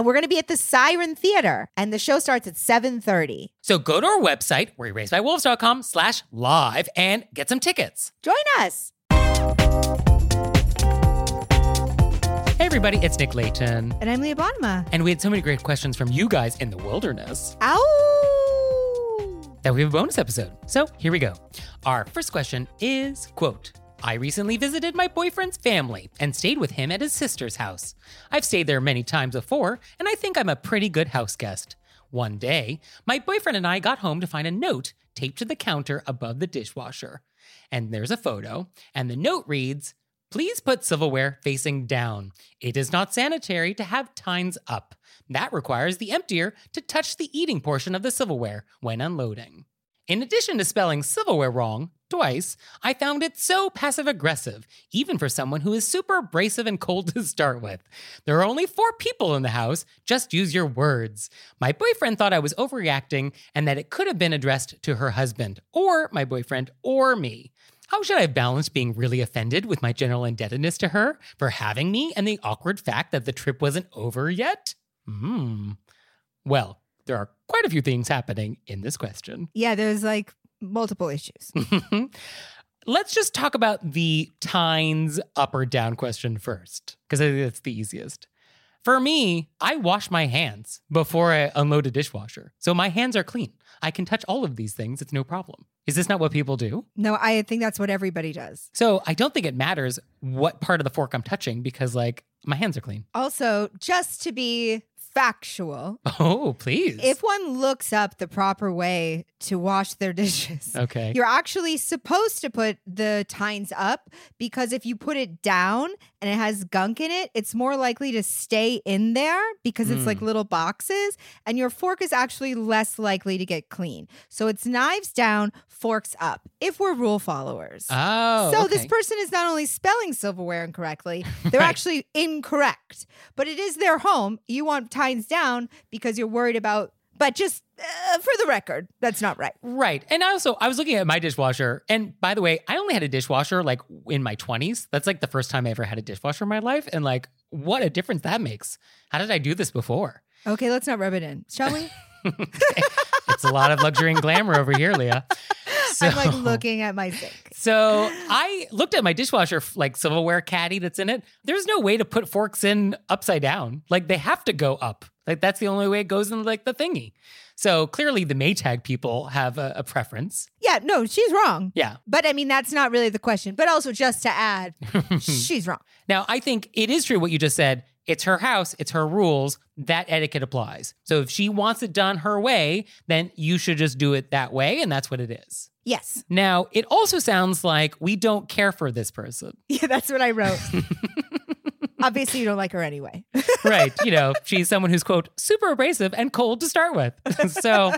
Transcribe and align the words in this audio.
And 0.00 0.06
we're 0.06 0.14
going 0.14 0.22
to 0.22 0.28
be 0.28 0.38
at 0.38 0.48
the 0.48 0.56
Siren 0.56 1.14
Theater, 1.14 1.68
and 1.76 1.92
the 1.92 1.98
show 1.98 2.18
starts 2.20 2.46
at 2.46 2.54
7.30. 2.54 3.48
So 3.60 3.76
go 3.76 4.00
to 4.00 4.06
our 4.06 4.18
website, 4.18 4.70
wereraisedbywolves.com 4.78 5.82
slash 5.82 6.22
live 6.32 6.88
and 6.96 7.26
get 7.34 7.50
some 7.50 7.60
tickets. 7.60 8.10
Join 8.22 8.34
us. 8.60 8.94
Hey 12.56 12.64
everybody, 12.64 12.96
it's 13.02 13.18
Nick 13.18 13.34
Leighton. 13.34 13.92
And 14.00 14.08
I'm 14.08 14.22
Leah 14.22 14.36
Bonnema. 14.36 14.88
And 14.90 15.04
we 15.04 15.10
had 15.10 15.20
so 15.20 15.28
many 15.28 15.42
great 15.42 15.62
questions 15.62 15.98
from 15.98 16.10
you 16.10 16.30
guys 16.30 16.56
in 16.56 16.70
the 16.70 16.78
wilderness 16.78 17.58
Ow! 17.60 17.76
that 19.64 19.74
we 19.74 19.82
have 19.82 19.90
a 19.90 19.98
bonus 19.98 20.16
episode. 20.16 20.50
So 20.64 20.86
here 20.96 21.12
we 21.12 21.18
go. 21.18 21.34
Our 21.84 22.06
first 22.06 22.32
question 22.32 22.66
is, 22.80 23.26
quote, 23.34 23.72
I 24.02 24.14
recently 24.14 24.56
visited 24.56 24.94
my 24.94 25.08
boyfriend's 25.08 25.58
family 25.58 26.10
and 26.18 26.34
stayed 26.34 26.56
with 26.56 26.72
him 26.72 26.90
at 26.90 27.02
his 27.02 27.12
sister's 27.12 27.56
house. 27.56 27.94
I've 28.30 28.46
stayed 28.46 28.66
there 28.66 28.80
many 28.80 29.02
times 29.02 29.34
before, 29.34 29.78
and 29.98 30.08
I 30.08 30.14
think 30.14 30.38
I'm 30.38 30.48
a 30.48 30.56
pretty 30.56 30.88
good 30.88 31.08
house 31.08 31.36
guest. 31.36 31.76
One 32.10 32.38
day, 32.38 32.80
my 33.06 33.18
boyfriend 33.18 33.56
and 33.56 33.66
I 33.66 33.78
got 33.78 33.98
home 33.98 34.20
to 34.22 34.26
find 34.26 34.46
a 34.46 34.50
note 34.50 34.94
taped 35.14 35.38
to 35.40 35.44
the 35.44 35.54
counter 35.54 36.02
above 36.06 36.38
the 36.40 36.46
dishwasher. 36.46 37.20
And 37.70 37.92
there's 37.92 38.10
a 38.10 38.16
photo, 38.16 38.68
and 38.94 39.10
the 39.10 39.16
note 39.16 39.44
reads, 39.46 39.94
Please 40.30 40.60
put 40.60 40.84
silverware 40.84 41.38
facing 41.42 41.86
down. 41.86 42.32
It 42.60 42.76
is 42.76 42.92
not 42.92 43.12
sanitary 43.12 43.74
to 43.74 43.84
have 43.84 44.14
tines 44.14 44.56
up. 44.66 44.94
That 45.28 45.52
requires 45.52 45.98
the 45.98 46.12
emptier 46.12 46.54
to 46.72 46.80
touch 46.80 47.16
the 47.16 47.36
eating 47.38 47.60
portion 47.60 47.94
of 47.94 48.02
the 48.02 48.10
silverware 48.10 48.64
when 48.80 49.00
unloading. 49.00 49.66
In 50.08 50.22
addition 50.22 50.56
to 50.58 50.64
spelling 50.64 51.02
silverware 51.02 51.50
wrong 51.50 51.90
twice, 52.10 52.56
I 52.82 52.92
found 52.92 53.22
it 53.22 53.38
so 53.38 53.70
passive 53.70 54.06
aggressive, 54.06 54.66
even 54.92 55.16
for 55.16 55.28
someone 55.28 55.62
who 55.62 55.72
is 55.72 55.86
super 55.86 56.18
abrasive 56.18 56.66
and 56.66 56.78
cold 56.80 57.08
to 57.14 57.22
start 57.22 57.62
with. 57.62 57.82
There 58.26 58.38
are 58.38 58.44
only 58.44 58.66
four 58.66 58.92
people 58.98 59.34
in 59.36 59.42
the 59.42 59.50
house, 59.50 59.86
just 60.04 60.34
use 60.34 60.54
your 60.54 60.66
words. 60.66 61.30
My 61.60 61.72
boyfriend 61.72 62.18
thought 62.18 62.32
I 62.32 62.38
was 62.40 62.54
overreacting 62.54 63.32
and 63.54 63.66
that 63.66 63.78
it 63.78 63.90
could 63.90 64.06
have 64.06 64.18
been 64.18 64.32
addressed 64.32 64.82
to 64.82 64.96
her 64.96 65.10
husband, 65.10 65.60
or 65.72 66.10
my 66.12 66.24
boyfriend, 66.24 66.70
or 66.82 67.16
me. 67.16 67.52
How 67.88 68.02
should 68.02 68.18
I 68.18 68.26
balance 68.26 68.68
being 68.68 68.94
really 68.94 69.20
offended 69.20 69.66
with 69.66 69.82
my 69.82 69.92
general 69.92 70.24
indebtedness 70.24 70.78
to 70.78 70.88
her 70.88 71.18
for 71.38 71.50
having 71.50 71.90
me 71.90 72.12
and 72.16 72.26
the 72.26 72.38
awkward 72.42 72.78
fact 72.78 73.10
that 73.12 73.24
the 73.24 73.32
trip 73.32 73.60
wasn't 73.60 73.86
over 73.92 74.30
yet? 74.30 74.74
Hmm. 75.06 75.72
Well, 76.44 76.80
there 77.06 77.16
are 77.16 77.30
quite 77.48 77.64
a 77.64 77.70
few 77.70 77.82
things 77.82 78.06
happening 78.06 78.58
in 78.68 78.82
this 78.82 78.96
question. 78.96 79.48
Yeah, 79.54 79.74
there's 79.74 80.04
like 80.04 80.32
multiple 80.60 81.08
issues. 81.08 81.50
Let's 82.86 83.14
just 83.14 83.34
talk 83.34 83.54
about 83.54 83.92
the 83.92 84.30
tines 84.40 85.20
up 85.36 85.54
or 85.54 85.66
down 85.66 85.96
question 85.96 86.38
first, 86.38 86.96
because 87.06 87.20
I 87.20 87.26
think 87.26 87.44
that's 87.44 87.60
the 87.60 87.78
easiest. 87.78 88.26
For 88.82 88.98
me, 88.98 89.50
I 89.60 89.76
wash 89.76 90.10
my 90.10 90.26
hands 90.26 90.80
before 90.90 91.32
I 91.32 91.52
unload 91.54 91.86
a 91.86 91.90
dishwasher. 91.90 92.52
So 92.58 92.72
my 92.72 92.88
hands 92.88 93.14
are 93.14 93.22
clean. 93.22 93.52
I 93.82 93.90
can 93.90 94.06
touch 94.06 94.24
all 94.26 94.44
of 94.44 94.56
these 94.56 94.72
things, 94.72 95.02
it's 95.02 95.12
no 95.12 95.24
problem. 95.24 95.66
Is 95.86 95.96
this 95.96 96.08
not 96.08 96.20
what 96.20 96.32
people 96.32 96.56
do? 96.56 96.86
No, 96.96 97.16
I 97.20 97.42
think 97.42 97.60
that's 97.60 97.78
what 97.78 97.90
everybody 97.90 98.32
does. 98.32 98.70
So 98.72 99.02
I 99.06 99.14
don't 99.14 99.34
think 99.34 99.44
it 99.44 99.54
matters 99.54 99.98
what 100.20 100.60
part 100.60 100.80
of 100.80 100.84
the 100.84 100.90
fork 100.90 101.14
I'm 101.14 101.22
touching 101.22 101.62
because, 101.62 101.94
like, 101.94 102.24
my 102.46 102.56
hands 102.56 102.76
are 102.76 102.80
clean. 102.80 103.04
Also, 103.14 103.70
just 103.78 104.22
to 104.22 104.32
be 104.32 104.82
factual, 105.14 105.98
Oh, 106.18 106.54
please. 106.58 106.98
if 107.02 107.22
one 107.22 107.58
looks 107.58 107.92
up 107.92 108.18
the 108.18 108.26
proper 108.28 108.72
way 108.72 109.24
to 109.40 109.58
wash 109.58 109.94
their 109.94 110.12
dishes, 110.22 110.74
okay. 110.76 111.12
You're 111.14 111.24
actually 111.26 111.76
supposed 111.76 112.40
to 112.42 112.50
put 112.50 112.78
the 112.86 113.24
tines 113.28 113.72
up 113.76 114.10
because 114.38 114.72
if 114.72 114.86
you 114.86 114.96
put 114.96 115.16
it 115.16 115.42
down 115.42 115.90
and 116.22 116.30
it 116.30 116.34
has 116.36 116.64
gunk 116.64 117.00
in 117.00 117.10
it, 117.10 117.30
it's 117.34 117.54
more 117.54 117.76
likely 117.76 118.12
to 118.12 118.22
stay 118.22 118.80
in 118.84 119.14
there 119.14 119.42
because 119.64 119.90
it's 119.90 120.06
like 120.06 120.18
Mm. 120.20 120.22
little 120.22 120.44
boxes 120.44 121.16
and 121.46 121.56
your 121.58 121.70
fork 121.70 122.02
is 122.02 122.12
actually 122.12 122.54
less 122.54 122.98
likely 122.98 123.38
to 123.38 123.46
get 123.46 123.68
clean. 123.70 124.06
So 124.28 124.48
it's 124.48 124.66
knives 124.66 125.12
down, 125.12 125.52
forks 125.68 126.14
up 126.20 126.42
if 126.60 126.78
we're 126.78 126.94
rule 126.94 127.18
followers. 127.18 127.86
Oh. 127.90 128.50
so 128.52 128.66
this 128.68 128.86
person 128.86 129.16
is 129.20 129.32
not 129.32 129.46
only 129.46 129.64
spelling 129.66 130.12
silverware 130.12 130.64
incorrectly, 130.64 131.24
they're 131.44 131.60
Right. 131.60 131.68
actually 131.68 132.06
incorrect. 132.14 133.06
But 133.36 133.48
it 133.48 133.58
is 133.58 133.76
their 133.76 133.98
home. 133.98 134.38
You 134.46 134.64
want 134.64 134.90
tines 135.00 135.26
down 135.26 135.68
because 135.90 136.18
you're 136.18 136.26
worried 136.26 136.56
about, 136.56 136.92
but 137.16 137.34
just 137.34 137.62
uh, 137.78 138.18
for 138.18 138.32
the 138.38 138.46
record, 138.46 138.88
that's 139.00 139.22
not 139.22 139.38
right. 139.38 139.54
Right. 139.62 140.04
And 140.10 140.22
also, 140.22 140.56
I 140.60 140.68
was 140.68 140.78
looking 140.78 140.96
at 140.96 141.06
my 141.06 141.18
dishwasher. 141.18 141.84
And 141.88 142.18
by 142.20 142.34
the 142.34 142.42
way, 142.42 142.60
I 142.68 142.76
only 142.76 142.94
had 142.94 143.02
a 143.02 143.08
dishwasher 143.08 143.62
like 143.62 143.80
in 144.08 144.22
my 144.22 144.36
20s. 144.36 144.88
That's 144.90 145.06
like 145.06 145.20
the 145.20 145.26
first 145.26 145.50
time 145.50 145.66
I 145.66 145.70
ever 145.70 145.84
had 145.84 145.98
a 145.98 146.02
dishwasher 146.02 146.44
in 146.44 146.48
my 146.48 146.58
life. 146.58 146.88
And 146.92 147.04
like, 147.04 147.28
what 147.50 147.82
a 147.82 147.90
difference 147.90 148.22
that 148.22 148.40
makes. 148.40 148.78
How 149.10 149.18
did 149.18 149.30
I 149.30 149.38
do 149.38 149.54
this 149.54 149.70
before? 149.70 150.22
Okay, 150.46 150.70
let's 150.70 150.86
not 150.86 150.98
rub 150.98 151.14
it 151.14 151.22
in, 151.22 151.44
shall 151.48 151.72
we? 151.72 151.90
It's 153.42 153.44
a 153.44 153.52
lot 153.52 153.70
of 153.70 153.80
luxury 153.80 154.10
and 154.10 154.20
glamour 154.20 154.58
over 154.58 154.72
here, 154.76 154.92
Leah. 154.92 155.24
So, 156.00 156.06
I'm 156.06 156.16
like 156.16 156.32
looking 156.34 156.80
at 156.80 156.94
my 156.94 157.10
sink. 157.10 157.50
So 157.52 158.08
I 158.12 158.66
looked 158.70 158.94
at 158.94 159.04
my 159.04 159.12
dishwasher 159.12 159.62
like 159.74 159.96
silverware 159.96 160.40
caddy 160.40 160.78
that's 160.78 160.98
in 160.98 161.10
it. 161.10 161.22
There's 161.44 161.66
no 161.66 161.80
way 161.80 161.96
to 161.96 162.04
put 162.04 162.28
forks 162.28 162.64
in 162.64 162.96
upside 163.08 163.42
down. 163.42 163.82
Like 163.90 164.08
they 164.08 164.16
have 164.16 164.44
to 164.44 164.52
go 164.52 164.76
up. 164.76 165.04
Like 165.26 165.40
that's 165.40 165.60
the 165.60 165.68
only 165.68 165.88
way 165.88 166.00
it 166.00 166.08
goes 166.08 166.30
in 166.30 166.42
like 166.44 166.64
the 166.64 166.72
thingy. 166.72 167.12
So 167.60 167.86
clearly 167.86 168.24
the 168.24 168.34
Maytag 168.34 168.84
people 168.84 169.26
have 169.26 169.58
a, 169.58 169.74
a 169.76 169.84
preference. 169.84 170.48
Yeah, 170.62 170.78
no, 170.82 171.04
she's 171.04 171.30
wrong. 171.30 171.72
Yeah. 171.74 171.96
But 172.06 172.26
I 172.26 172.32
mean, 172.32 172.48
that's 172.48 172.72
not 172.72 172.90
really 172.90 173.10
the 173.10 173.18
question. 173.18 173.54
But 173.54 173.68
also, 173.68 173.92
just 173.92 174.22
to 174.22 174.30
add, 174.30 174.74
she's 175.20 175.66
wrong. 175.66 175.80
Now, 176.08 176.24
I 176.26 176.40
think 176.40 176.70
it 176.72 176.88
is 176.88 177.04
true 177.04 177.20
what 177.20 177.30
you 177.30 177.38
just 177.38 177.56
said. 177.56 177.84
It's 178.06 178.24
her 178.24 178.38
house, 178.38 178.74
it's 178.78 178.92
her 178.92 179.06
rules. 179.06 179.58
That 179.76 180.06
etiquette 180.08 180.42
applies. 180.42 180.94
So 181.04 181.20
if 181.20 181.30
she 181.30 181.48
wants 181.48 181.82
it 181.82 181.92
done 181.92 182.16
her 182.18 182.40
way, 182.40 182.86
then 183.06 183.30
you 183.36 183.58
should 183.58 183.76
just 183.76 183.98
do 183.98 184.14
it 184.14 184.30
that 184.30 184.52
way. 184.52 184.80
And 184.80 184.90
that's 184.90 185.10
what 185.10 185.20
it 185.20 185.30
is. 185.30 185.69
Yes. 185.90 186.22
Now, 186.30 186.68
it 186.70 186.84
also 186.88 187.18
sounds 187.18 187.64
like 187.64 187.96
we 187.98 188.14
don't 188.14 188.48
care 188.48 188.70
for 188.70 188.92
this 188.92 189.10
person. 189.10 189.56
Yeah, 189.68 189.86
that's 189.88 190.08
what 190.10 190.20
I 190.22 190.30
wrote. 190.30 190.58
Obviously, 192.02 192.40
you 192.40 192.46
don't 192.46 192.56
like 192.56 192.72
her 192.72 192.82
anyway. 192.82 193.24
right. 193.64 193.92
You 194.04 194.10
know, 194.12 194.32
she's 194.44 194.68
someone 194.68 194.90
who's, 194.90 195.02
quote, 195.02 195.28
super 195.38 195.70
abrasive 195.72 196.14
and 196.16 196.32
cold 196.32 196.60
to 196.60 196.68
start 196.68 196.94
with. 196.94 197.12
so 197.60 197.92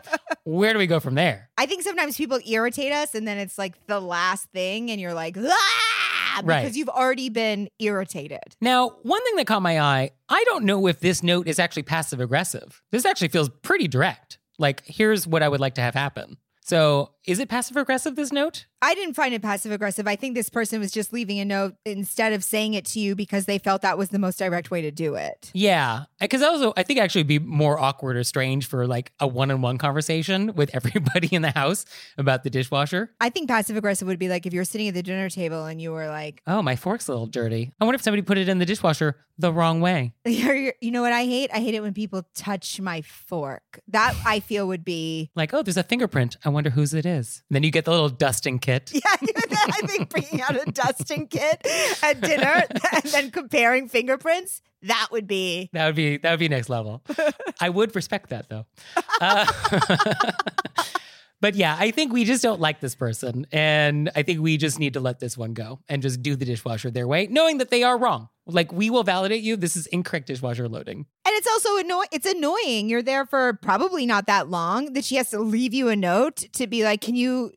where 0.45 0.73
do 0.73 0.79
we 0.79 0.87
go 0.89 0.99
from 1.01 1.15
there? 1.15 1.51
I 1.57 1.67
think 1.67 1.83
sometimes 1.83 2.17
people 2.17 2.41
irritate 2.47 2.91
us, 2.93 3.15
and 3.15 3.29
then 3.29 3.39
it's 3.39 3.59
like 3.59 3.75
the 3.87 4.01
last 4.01 4.49
thing, 4.53 4.91
and 4.91 5.01
you're 5.01 5.15
like, 5.15 5.37
ah, 5.39 6.37
because 6.39 6.45
Right. 6.47 6.75
you've 6.75 6.89
already 6.89 7.29
been 7.29 7.69
irritated. 7.79 8.41
Now, 8.61 8.97
one 9.03 9.23
thing 9.25 9.37
that 9.37 9.47
caught 9.47 9.63
my 9.63 9.79
eye, 9.81 10.11
I 10.29 10.43
don't 10.49 10.65
know 10.65 10.87
if 10.89 10.99
this 11.01 11.23
note 11.23 11.47
is 11.47 11.59
actually 11.61 11.85
passive 11.85 12.21
aggressive. 12.21 12.83
This 12.91 13.05
actually 13.05 13.29
feels 13.29 13.51
pretty 13.63 13.87
direct. 13.87 14.39
Like, 14.59 14.83
here's 14.85 15.27
what 15.29 15.43
I 15.45 15.49
would 15.49 15.61
like 15.61 15.75
to 15.77 15.81
have 15.81 15.95
happen. 15.95 16.39
So 16.65 17.11
is 17.25 17.39
it 17.39 17.49
passive 17.49 17.77
aggressive, 17.77 18.17
this 18.17 18.33
note? 18.33 18.67
I 18.85 18.95
didn't 18.95 19.15
find 19.15 19.33
it 19.33 19.43
passive 19.43 19.71
aggressive. 19.71 20.09
I 20.09 20.17
think 20.17 20.35
this 20.35 20.51
person 20.51 20.81
was 20.81 20.91
just 20.91 21.13
leaving 21.13 21.39
a 21.39 21.45
note 21.45 21.77
instead 21.85 22.33
of 22.33 22.43
saying 22.43 22.75
it 22.75 22.85
to 22.87 23.01
you 23.01 23.15
because 23.15 23.47
they 23.47 23.59
felt 23.59 23.83
that 23.83 23.97
was 23.97 24.09
the 24.09 24.19
most 24.19 24.41
direct 24.41 24.73
way 24.73 24.83
to 24.83 24.91
do 24.91 25.15
it. 25.15 25.53
Yeah. 25.55 26.07
Because 26.21 26.43
also, 26.43 26.73
I 26.77 26.83
think 26.83 26.99
actually 26.99 27.23
be 27.23 27.39
more 27.39 27.79
awkward 27.79 28.17
or 28.17 28.25
strange 28.25 28.67
for 28.67 28.89
like 28.89 29.13
a 29.21 29.29
one 29.29 29.53
on 29.53 29.63
one 29.63 29.79
conversation 29.79 30.55
with 30.57 30.71
everybody 30.75 31.29
in 31.29 31.43
the 31.43 31.53
house 31.53 31.87
about 32.19 32.43
the 32.43 32.51
dishwasher. 32.51 33.13
I 33.21 33.31
think 33.31 33.49
passive 33.49 33.77
aggressive 33.77 34.09
would 34.09 34.19
be 34.19 34.29
like 34.29 34.47
if 34.47 34.53
you're 34.53 34.65
sitting 34.65 34.89
at 34.89 34.95
the 34.95 35.03
dinner 35.03 35.31
table 35.31 35.65
and 35.65 35.81
you 35.81 35.93
were 35.93 36.09
like, 36.09 36.43
Oh, 36.49 36.61
my 36.61 36.75
fork's 36.75 37.07
a 37.07 37.13
little 37.13 37.27
dirty. 37.27 37.73
I 37.81 37.85
wonder 37.85 37.95
if 37.95 38.03
somebody 38.03 38.23
put 38.23 38.37
it 38.37 38.49
in 38.49 38.59
the 38.59 38.67
dishwasher 38.67 39.17
the 39.39 39.53
wrong 39.53 39.81
way. 39.81 40.13
you 40.25 40.73
know 40.83 41.03
what 41.03 41.13
I 41.13 41.25
hate? 41.25 41.51
I 41.53 41.59
hate 41.59 41.75
it 41.75 41.83
when 41.83 41.95
people 41.95 42.25
touch 42.35 42.81
my 42.81 43.03
fork. 43.03 43.81
That 43.89 44.15
I 44.27 44.41
feel 44.41 44.67
would 44.69 44.85
be. 44.85 45.31
Like, 45.35 45.55
oh, 45.55 45.63
there's 45.63 45.77
a 45.77 45.83
fingerprint. 45.83 46.37
I 46.45 46.49
wonder 46.49 46.71
whose 46.71 46.95
it 46.95 47.07
is. 47.07 47.12
And 47.19 47.57
then 47.57 47.63
you 47.63 47.71
get 47.71 47.85
the 47.85 47.91
little 47.91 48.09
dusting 48.09 48.59
kit. 48.59 48.93
Yeah, 49.03 49.17
I 49.65 49.87
think 49.87 50.09
bringing 50.11 50.43
out 50.43 50.57
a 50.57 50.71
dusting 50.71 51.29
kit 51.29 51.67
at 52.03 52.21
dinner 52.21 52.65
and 52.93 53.03
then 53.05 53.31
comparing 53.31 53.89
fingerprints, 53.89 54.61
that 54.83 55.09
would 55.13 55.27
be. 55.27 55.71
That 55.73 55.87
would 55.87 55.95
be 55.95 56.17
that 56.17 56.31
would 56.31 56.41
be 56.41 56.49
next 56.49 56.69
level. 56.69 57.03
I 57.61 57.69
would 57.69 57.95
respect 57.95 58.31
that 58.31 58.49
though. 58.49 58.67
Uh, 59.21 59.47
but 61.43 61.57
yeah, 61.57 61.77
I 61.77 61.91
think 61.91 62.13
we 62.13 62.25
just 62.25 62.41
don't 62.41 62.61
like 62.61 62.79
this 62.79 62.95
person, 62.95 63.49
and 63.51 64.11
I 64.15 64.23
think 64.23 64.41
we 64.41 64.57
just 64.57 64.79
need 64.79 64.95
to 64.95 65.01
let 65.01 65.19
this 65.19 65.37
one 65.37 65.55
go 65.55 65.81
and 65.89 66.01
just 66.01 66.23
do 66.23 66.37
the 66.37 66.45
dishwasher 66.45 66.89
their 66.89 67.09
way, 67.09 67.27
knowing 67.27 67.59
that 67.59 67.69
they 67.69 67.83
are 67.83 67.99
wrong. 67.99 68.29
Like 68.47 68.73
we 68.73 68.91
will 68.91 69.03
validate 69.03 69.43
you. 69.43 69.57
This 69.57 69.77
is 69.77 69.87
incorrect 69.89 70.29
dishwasher 70.29 70.69
loading. 70.69 70.99
And 70.99 71.35
it's 71.35 71.49
also 71.49 71.79
annoying. 71.79 72.09
It's 72.13 72.27
annoying. 72.27 72.89
You're 72.89 73.03
there 73.03 73.27
for 73.27 73.55
probably 73.55 74.07
not 74.07 74.27
that 74.27 74.51
long 74.51 74.93
that 74.93 75.05
she 75.05 75.17
has 75.17 75.31
to 75.31 75.41
leave 75.41 75.75
you 75.75 75.89
a 75.89 75.97
note 75.97 76.37
to 76.53 76.69
be 76.69 76.85
like, 76.85 77.01
can 77.01 77.17
you? 77.17 77.53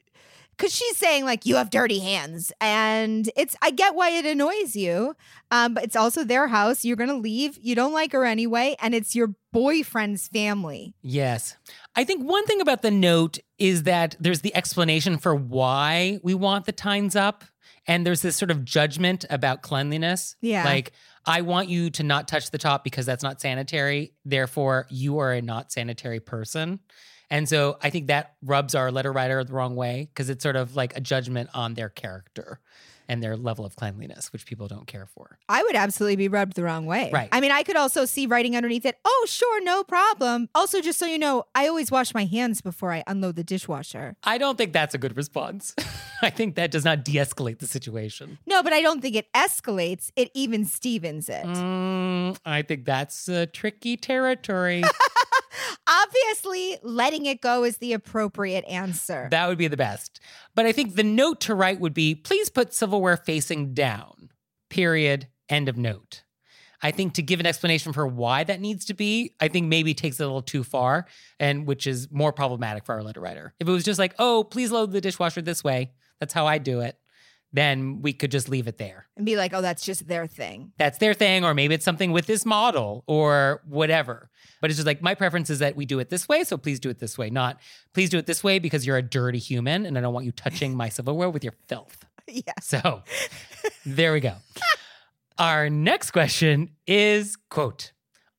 Because 0.57 0.73
she's 0.73 0.97
saying 0.97 1.25
like 1.25 1.45
you 1.45 1.57
have 1.57 1.69
dirty 1.69 1.99
hands, 1.99 2.51
and 2.59 3.29
it's 3.35 3.55
I 3.61 3.69
get 3.69 3.93
why 3.93 4.09
it 4.11 4.25
annoys 4.25 4.75
you, 4.75 5.15
um, 5.51 5.75
but 5.75 5.83
it's 5.83 5.95
also 5.95 6.23
their 6.23 6.47
house. 6.47 6.83
You're 6.83 6.97
gonna 6.97 7.13
leave. 7.13 7.59
You 7.61 7.75
don't 7.75 7.93
like 7.93 8.13
her 8.13 8.25
anyway, 8.25 8.75
and 8.79 8.95
it's 8.95 9.13
your 9.13 9.35
boyfriend's 9.53 10.27
family. 10.27 10.95
Yes. 11.03 11.55
I 11.95 12.03
think 12.03 12.23
one 12.23 12.45
thing 12.45 12.61
about 12.61 12.81
the 12.81 12.91
note 12.91 13.39
is 13.57 13.83
that 13.83 14.15
there's 14.19 14.41
the 14.41 14.55
explanation 14.55 15.17
for 15.17 15.33
why 15.33 16.19
we 16.23 16.33
want 16.33 16.65
the 16.65 16.71
tines 16.71 17.15
up. 17.15 17.43
And 17.87 18.05
there's 18.05 18.21
this 18.21 18.35
sort 18.35 18.49
of 18.49 18.65
judgment 18.65 19.25
about 19.29 19.61
cleanliness. 19.61 20.35
Yeah. 20.41 20.65
Like, 20.65 20.93
I 21.25 21.41
want 21.41 21.69
you 21.69 21.91
to 21.91 22.03
not 22.03 22.27
touch 22.27 22.49
the 22.49 22.57
top 22.57 22.83
because 22.83 23.05
that's 23.05 23.23
not 23.23 23.39
sanitary. 23.39 24.13
Therefore, 24.25 24.87
you 24.89 25.19
are 25.19 25.33
a 25.33 25.41
not 25.41 25.71
sanitary 25.71 26.19
person. 26.19 26.79
And 27.29 27.47
so 27.47 27.77
I 27.81 27.89
think 27.89 28.07
that 28.07 28.35
rubs 28.43 28.75
our 28.75 28.91
letter 28.91 29.11
writer 29.11 29.43
the 29.43 29.53
wrong 29.53 29.75
way 29.75 30.09
because 30.11 30.29
it's 30.29 30.43
sort 30.43 30.55
of 30.55 30.75
like 30.75 30.95
a 30.95 31.01
judgment 31.01 31.49
on 31.53 31.73
their 31.73 31.89
character 31.89 32.59
and 33.07 33.21
their 33.21 33.37
level 33.37 33.65
of 33.65 33.75
cleanliness, 33.75 34.31
which 34.33 34.45
people 34.45 34.67
don't 34.67 34.87
care 34.87 35.05
for. 35.05 35.37
I 35.49 35.63
would 35.63 35.75
absolutely 35.75 36.15
be 36.15 36.27
rubbed 36.27 36.55
the 36.55 36.63
wrong 36.63 36.85
way. 36.85 37.09
Right. 37.13 37.29
I 37.31 37.39
mean, 37.41 37.51
I 37.51 37.63
could 37.63 37.75
also 37.75 38.05
see 38.05 38.25
writing 38.27 38.55
underneath 38.55 38.85
it, 38.85 38.97
oh, 39.05 39.25
sure, 39.27 39.63
no 39.63 39.83
problem. 39.83 40.49
Also, 40.55 40.81
just 40.81 40.99
so 40.99 41.05
you 41.05 41.17
know, 41.17 41.45
I 41.53 41.67
always 41.67 41.91
wash 41.91 42.13
my 42.13 42.25
hands 42.25 42.61
before 42.61 42.91
I 42.91 43.03
unload 43.07 43.35
the 43.35 43.43
dishwasher. 43.43 44.15
I 44.23 44.37
don't 44.37 44.57
think 44.57 44.73
that's 44.73 44.93
a 44.93 44.97
good 44.97 45.15
response. 45.15 45.75
I 46.21 46.29
think 46.29 46.55
that 46.55 46.71
does 46.71 46.85
not 46.85 47.03
de 47.03 47.15
escalate 47.15 47.59
the 47.59 47.67
situation. 47.67 48.37
No, 48.45 48.63
but 48.63 48.73
I 48.73 48.81
don't 48.81 49.01
think 49.01 49.15
it 49.15 49.31
escalates. 49.33 50.11
It 50.15 50.31
even 50.33 50.65
Stevens 50.65 51.29
it. 51.29 51.45
Mm, 51.45 52.37
I 52.45 52.61
think 52.61 52.85
that's 52.85 53.29
uh, 53.29 53.45
tricky 53.51 53.97
territory. 53.97 54.83
Obviously, 55.87 56.77
letting 56.83 57.25
it 57.25 57.41
go 57.41 57.63
is 57.63 57.77
the 57.77 57.93
appropriate 57.93 58.65
answer. 58.65 59.27
that 59.31 59.47
would 59.47 59.57
be 59.57 59.67
the 59.67 59.77
best. 59.77 60.19
But 60.55 60.65
I 60.65 60.71
think 60.71 60.95
the 60.95 61.03
note 61.03 61.41
to 61.41 61.55
write 61.55 61.79
would 61.79 61.93
be 61.93 62.15
please 62.15 62.49
put 62.49 62.73
silverware 62.73 63.17
facing 63.17 63.73
down. 63.73 64.29
Period. 64.69 65.27
End 65.49 65.69
of 65.69 65.77
note. 65.77 66.23
I 66.81 66.91
think 66.91 67.13
to 67.13 67.21
give 67.21 67.39
an 67.39 67.45
explanation 67.45 67.93
for 67.93 68.05
why 68.05 68.43
that 68.43 68.61
needs 68.61 68.85
to 68.85 68.93
be, 68.93 69.33
I 69.39 69.47
think 69.47 69.67
maybe 69.67 69.93
takes 69.93 70.19
it 70.19 70.23
a 70.23 70.27
little 70.27 70.41
too 70.41 70.63
far, 70.63 71.07
and 71.39 71.65
which 71.65 71.87
is 71.87 72.09
more 72.11 72.31
problematic 72.31 72.85
for 72.85 72.93
our 72.93 73.03
letter 73.03 73.21
writer. 73.21 73.53
If 73.59 73.67
it 73.67 73.71
was 73.71 73.83
just 73.83 73.97
like, 73.97 74.13
oh, 74.19 74.43
please 74.43 74.71
load 74.71 74.91
the 74.91 75.01
dishwasher 75.01 75.41
this 75.41 75.63
way, 75.63 75.93
that's 76.19 76.33
how 76.33 76.45
I 76.45 76.57
do 76.57 76.81
it, 76.81 76.97
then 77.53 78.01
we 78.01 78.11
could 78.13 78.31
just 78.31 78.49
leave 78.49 78.67
it 78.67 78.77
there. 78.77 79.07
and 79.15 79.25
be 79.25 79.35
like, 79.37 79.53
oh, 79.53 79.61
that's 79.61 79.83
just 79.85 80.07
their 80.07 80.27
thing. 80.27 80.71
that's 80.77 80.97
their 80.97 81.13
thing, 81.13 81.45
or 81.45 81.53
maybe 81.53 81.73
it's 81.73 81.85
something 81.85 82.11
with 82.11 82.25
this 82.27 82.45
model 82.45 83.03
or 83.07 83.61
whatever. 83.65 84.29
But 84.61 84.69
it's 84.71 84.77
just 84.77 84.87
like 84.87 85.01
my 85.01 85.15
preference 85.15 85.49
is 85.49 85.59
that 85.59 85.75
we 85.75 85.85
do 85.85 85.99
it 85.99 86.09
this 86.09 86.27
way, 86.27 86.43
so 86.43 86.57
please 86.57 86.79
do 86.79 86.89
it 86.89 86.99
this 86.99 87.17
way. 87.17 87.29
Not 87.29 87.59
please 87.93 88.09
do 88.09 88.17
it 88.17 88.25
this 88.25 88.43
way 88.43 88.59
because 88.59 88.85
you're 88.85 88.97
a 88.97 89.01
dirty 89.01 89.39
human 89.39 89.85
and 89.85 89.97
I 89.97 90.01
don't 90.01 90.13
want 90.13 90.25
you 90.25 90.31
touching 90.31 90.75
my 90.75 90.89
silverware 90.95 91.29
with 91.29 91.43
your 91.43 91.53
filth. 91.67 92.05
Yeah. 92.27 92.53
So 92.61 93.03
there 93.85 94.11
we 94.13 94.19
go. 94.19 94.35
Our 95.37 95.69
next 95.69 96.11
question 96.11 96.71
is 96.87 97.35
quote, 97.49 97.91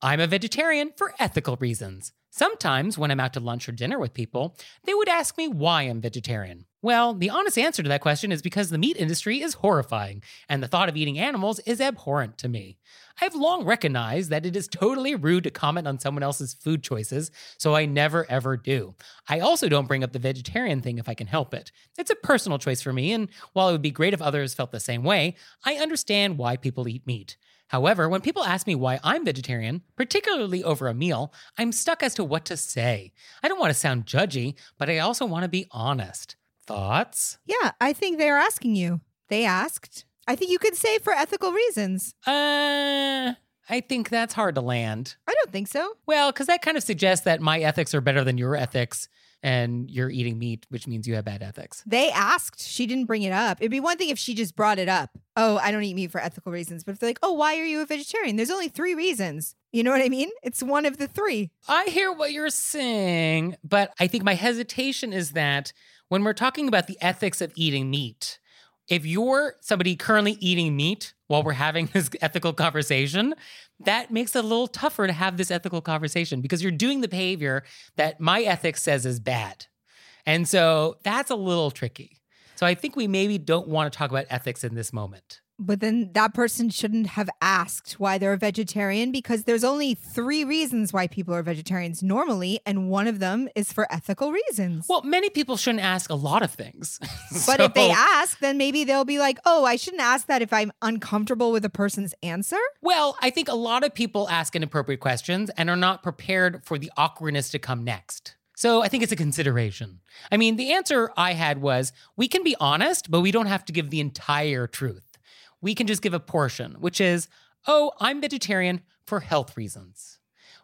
I'm 0.02 0.20
a 0.20 0.26
vegetarian 0.26 0.92
for 0.96 1.14
ethical 1.18 1.56
reasons. 1.56 2.12
Sometimes 2.30 2.98
when 2.98 3.10
I'm 3.10 3.20
out 3.20 3.32
to 3.34 3.40
lunch 3.40 3.68
or 3.68 3.72
dinner 3.72 3.98
with 3.98 4.12
people, 4.12 4.56
they 4.84 4.92
would 4.92 5.08
ask 5.08 5.38
me 5.38 5.48
why 5.48 5.82
I'm 5.82 6.00
vegetarian. 6.02 6.66
Well, 6.86 7.14
the 7.14 7.30
honest 7.30 7.58
answer 7.58 7.82
to 7.82 7.88
that 7.88 8.00
question 8.00 8.30
is 8.30 8.42
because 8.42 8.70
the 8.70 8.78
meat 8.78 8.96
industry 8.96 9.42
is 9.42 9.54
horrifying, 9.54 10.22
and 10.48 10.62
the 10.62 10.68
thought 10.68 10.88
of 10.88 10.96
eating 10.96 11.18
animals 11.18 11.58
is 11.66 11.80
abhorrent 11.80 12.38
to 12.38 12.48
me. 12.48 12.78
I've 13.20 13.34
long 13.34 13.64
recognized 13.64 14.30
that 14.30 14.46
it 14.46 14.54
is 14.54 14.68
totally 14.68 15.16
rude 15.16 15.42
to 15.42 15.50
comment 15.50 15.88
on 15.88 15.98
someone 15.98 16.22
else's 16.22 16.54
food 16.54 16.84
choices, 16.84 17.32
so 17.58 17.74
I 17.74 17.86
never 17.86 18.24
ever 18.30 18.56
do. 18.56 18.94
I 19.28 19.40
also 19.40 19.68
don't 19.68 19.88
bring 19.88 20.04
up 20.04 20.12
the 20.12 20.20
vegetarian 20.20 20.80
thing 20.80 20.98
if 20.98 21.08
I 21.08 21.14
can 21.14 21.26
help 21.26 21.54
it. 21.54 21.72
It's 21.98 22.12
a 22.12 22.14
personal 22.14 22.56
choice 22.56 22.82
for 22.82 22.92
me, 22.92 23.12
and 23.12 23.30
while 23.52 23.68
it 23.68 23.72
would 23.72 23.82
be 23.82 23.90
great 23.90 24.14
if 24.14 24.22
others 24.22 24.54
felt 24.54 24.70
the 24.70 24.78
same 24.78 25.02
way, 25.02 25.34
I 25.64 25.78
understand 25.78 26.38
why 26.38 26.56
people 26.56 26.86
eat 26.86 27.04
meat. 27.04 27.36
However, 27.66 28.08
when 28.08 28.20
people 28.20 28.44
ask 28.44 28.64
me 28.64 28.76
why 28.76 29.00
I'm 29.02 29.24
vegetarian, 29.24 29.82
particularly 29.96 30.62
over 30.62 30.86
a 30.86 30.94
meal, 30.94 31.32
I'm 31.58 31.72
stuck 31.72 32.04
as 32.04 32.14
to 32.14 32.22
what 32.22 32.44
to 32.44 32.56
say. 32.56 33.12
I 33.42 33.48
don't 33.48 33.58
want 33.58 33.70
to 33.70 33.74
sound 33.74 34.06
judgy, 34.06 34.54
but 34.78 34.88
I 34.88 35.00
also 35.00 35.26
want 35.26 35.42
to 35.42 35.48
be 35.48 35.66
honest. 35.72 36.36
Thoughts? 36.66 37.38
Yeah, 37.46 37.72
I 37.80 37.92
think 37.92 38.18
they're 38.18 38.38
asking 38.38 38.74
you. 38.76 39.00
They 39.28 39.44
asked. 39.44 40.04
I 40.26 40.34
think 40.34 40.50
you 40.50 40.58
could 40.58 40.74
say 40.74 40.98
for 40.98 41.12
ethical 41.12 41.52
reasons. 41.52 42.14
Uh, 42.26 43.34
I 43.68 43.80
think 43.80 44.08
that's 44.08 44.34
hard 44.34 44.54
to 44.56 44.60
land. 44.60 45.16
I 45.26 45.34
don't 45.34 45.52
think 45.52 45.68
so. 45.68 45.94
Well, 46.06 46.32
because 46.32 46.48
that 46.48 46.62
kind 46.62 46.76
of 46.76 46.82
suggests 46.82 47.24
that 47.24 47.40
my 47.40 47.60
ethics 47.60 47.94
are 47.94 48.00
better 48.00 48.24
than 48.24 48.38
your 48.38 48.56
ethics, 48.56 49.08
and 49.42 49.88
you're 49.88 50.10
eating 50.10 50.38
meat, 50.38 50.66
which 50.70 50.88
means 50.88 51.06
you 51.06 51.14
have 51.14 51.24
bad 51.24 51.42
ethics. 51.42 51.84
They 51.86 52.10
asked. 52.10 52.66
She 52.66 52.86
didn't 52.86 53.04
bring 53.04 53.22
it 53.22 53.32
up. 53.32 53.58
It'd 53.60 53.70
be 53.70 53.80
one 53.80 53.96
thing 53.96 54.08
if 54.08 54.18
she 54.18 54.34
just 54.34 54.56
brought 54.56 54.78
it 54.78 54.88
up. 54.88 55.10
Oh, 55.36 55.58
I 55.62 55.70
don't 55.70 55.84
eat 55.84 55.94
meat 55.94 56.10
for 56.10 56.20
ethical 56.20 56.50
reasons. 56.50 56.82
But 56.82 56.92
if 56.92 56.98
they're 56.98 57.10
like, 57.10 57.20
oh, 57.22 57.34
why 57.34 57.58
are 57.58 57.64
you 57.64 57.80
a 57.82 57.86
vegetarian? 57.86 58.36
There's 58.36 58.50
only 58.50 58.68
three 58.68 58.94
reasons. 58.94 59.54
You 59.72 59.84
know 59.84 59.92
what 59.92 60.02
I 60.02 60.08
mean? 60.08 60.30
It's 60.42 60.62
one 60.62 60.86
of 60.86 60.96
the 60.96 61.06
three. 61.06 61.50
I 61.68 61.84
hear 61.84 62.10
what 62.12 62.32
you're 62.32 62.50
saying, 62.50 63.56
but 63.62 63.92
I 64.00 64.06
think 64.08 64.24
my 64.24 64.34
hesitation 64.34 65.12
is 65.12 65.32
that 65.32 65.72
when 66.08 66.24
we're 66.24 66.32
talking 66.32 66.68
about 66.68 66.86
the 66.86 66.98
ethics 67.00 67.40
of 67.40 67.52
eating 67.56 67.90
meat, 67.90 68.38
if 68.88 69.04
you're 69.04 69.56
somebody 69.60 69.96
currently 69.96 70.32
eating 70.40 70.76
meat 70.76 71.14
while 71.26 71.42
we're 71.42 71.52
having 71.52 71.86
this 71.92 72.10
ethical 72.20 72.52
conversation, 72.52 73.34
that 73.80 74.10
makes 74.10 74.34
it 74.34 74.44
a 74.44 74.46
little 74.46 74.68
tougher 74.68 75.06
to 75.06 75.12
have 75.12 75.36
this 75.36 75.50
ethical 75.50 75.80
conversation 75.80 76.40
because 76.40 76.62
you're 76.62 76.72
doing 76.72 77.00
the 77.00 77.08
behavior 77.08 77.62
that 77.96 78.20
my 78.20 78.42
ethics 78.42 78.82
says 78.82 79.04
is 79.04 79.20
bad. 79.20 79.66
And 80.24 80.48
so 80.48 80.96
that's 81.02 81.30
a 81.30 81.36
little 81.36 81.70
tricky. 81.70 82.20
So 82.56 82.66
I 82.66 82.74
think 82.74 82.96
we 82.96 83.06
maybe 83.06 83.38
don't 83.38 83.68
want 83.68 83.92
to 83.92 83.96
talk 83.96 84.10
about 84.10 84.26
ethics 84.30 84.64
in 84.64 84.74
this 84.74 84.92
moment. 84.92 85.40
But 85.58 85.80
then 85.80 86.10
that 86.12 86.34
person 86.34 86.68
shouldn't 86.68 87.08
have 87.08 87.30
asked 87.40 87.94
why 87.98 88.18
they're 88.18 88.34
a 88.34 88.38
vegetarian 88.38 89.10
because 89.10 89.44
there's 89.44 89.64
only 89.64 89.94
three 89.94 90.44
reasons 90.44 90.92
why 90.92 91.06
people 91.06 91.34
are 91.34 91.42
vegetarians 91.42 92.02
normally, 92.02 92.60
and 92.66 92.90
one 92.90 93.06
of 93.06 93.18
them 93.20 93.48
is 93.54 93.72
for 93.72 93.90
ethical 93.92 94.32
reasons. 94.32 94.86
Well, 94.88 95.02
many 95.02 95.30
people 95.30 95.56
shouldn't 95.56 95.82
ask 95.82 96.10
a 96.10 96.14
lot 96.14 96.42
of 96.42 96.50
things. 96.50 96.98
but 97.46 97.60
if 97.60 97.74
they 97.74 97.90
ask, 97.90 98.38
then 98.40 98.58
maybe 98.58 98.84
they'll 98.84 99.04
be 99.04 99.18
like, 99.18 99.38
oh, 99.46 99.64
I 99.64 99.76
shouldn't 99.76 100.02
ask 100.02 100.26
that 100.26 100.42
if 100.42 100.52
I'm 100.52 100.72
uncomfortable 100.82 101.52
with 101.52 101.64
a 101.64 101.70
person's 101.70 102.14
answer. 102.22 102.58
Well, 102.82 103.16
I 103.22 103.30
think 103.30 103.48
a 103.48 103.54
lot 103.54 103.84
of 103.84 103.94
people 103.94 104.28
ask 104.28 104.54
inappropriate 104.54 105.00
questions 105.00 105.50
and 105.56 105.70
are 105.70 105.76
not 105.76 106.02
prepared 106.02 106.64
for 106.64 106.78
the 106.78 106.90
awkwardness 106.96 107.50
to 107.50 107.58
come 107.58 107.82
next. 107.82 108.36
So 108.56 108.82
I 108.82 108.88
think 108.88 109.02
it's 109.02 109.12
a 109.12 109.16
consideration. 109.16 110.00
I 110.32 110.38
mean, 110.38 110.56
the 110.56 110.72
answer 110.72 111.10
I 111.14 111.34
had 111.34 111.60
was 111.60 111.92
we 112.16 112.26
can 112.26 112.42
be 112.42 112.56
honest, 112.58 113.10
but 113.10 113.20
we 113.20 113.30
don't 113.30 113.46
have 113.46 113.66
to 113.66 113.72
give 113.72 113.90
the 113.90 114.00
entire 114.00 114.66
truth. 114.66 115.05
We 115.66 115.74
can 115.74 115.88
just 115.88 116.00
give 116.00 116.14
a 116.14 116.20
portion, 116.20 116.76
which 116.78 117.00
is, 117.00 117.26
oh, 117.66 117.90
I'm 117.98 118.20
vegetarian 118.20 118.82
for 119.04 119.18
health 119.18 119.56
reasons, 119.56 120.20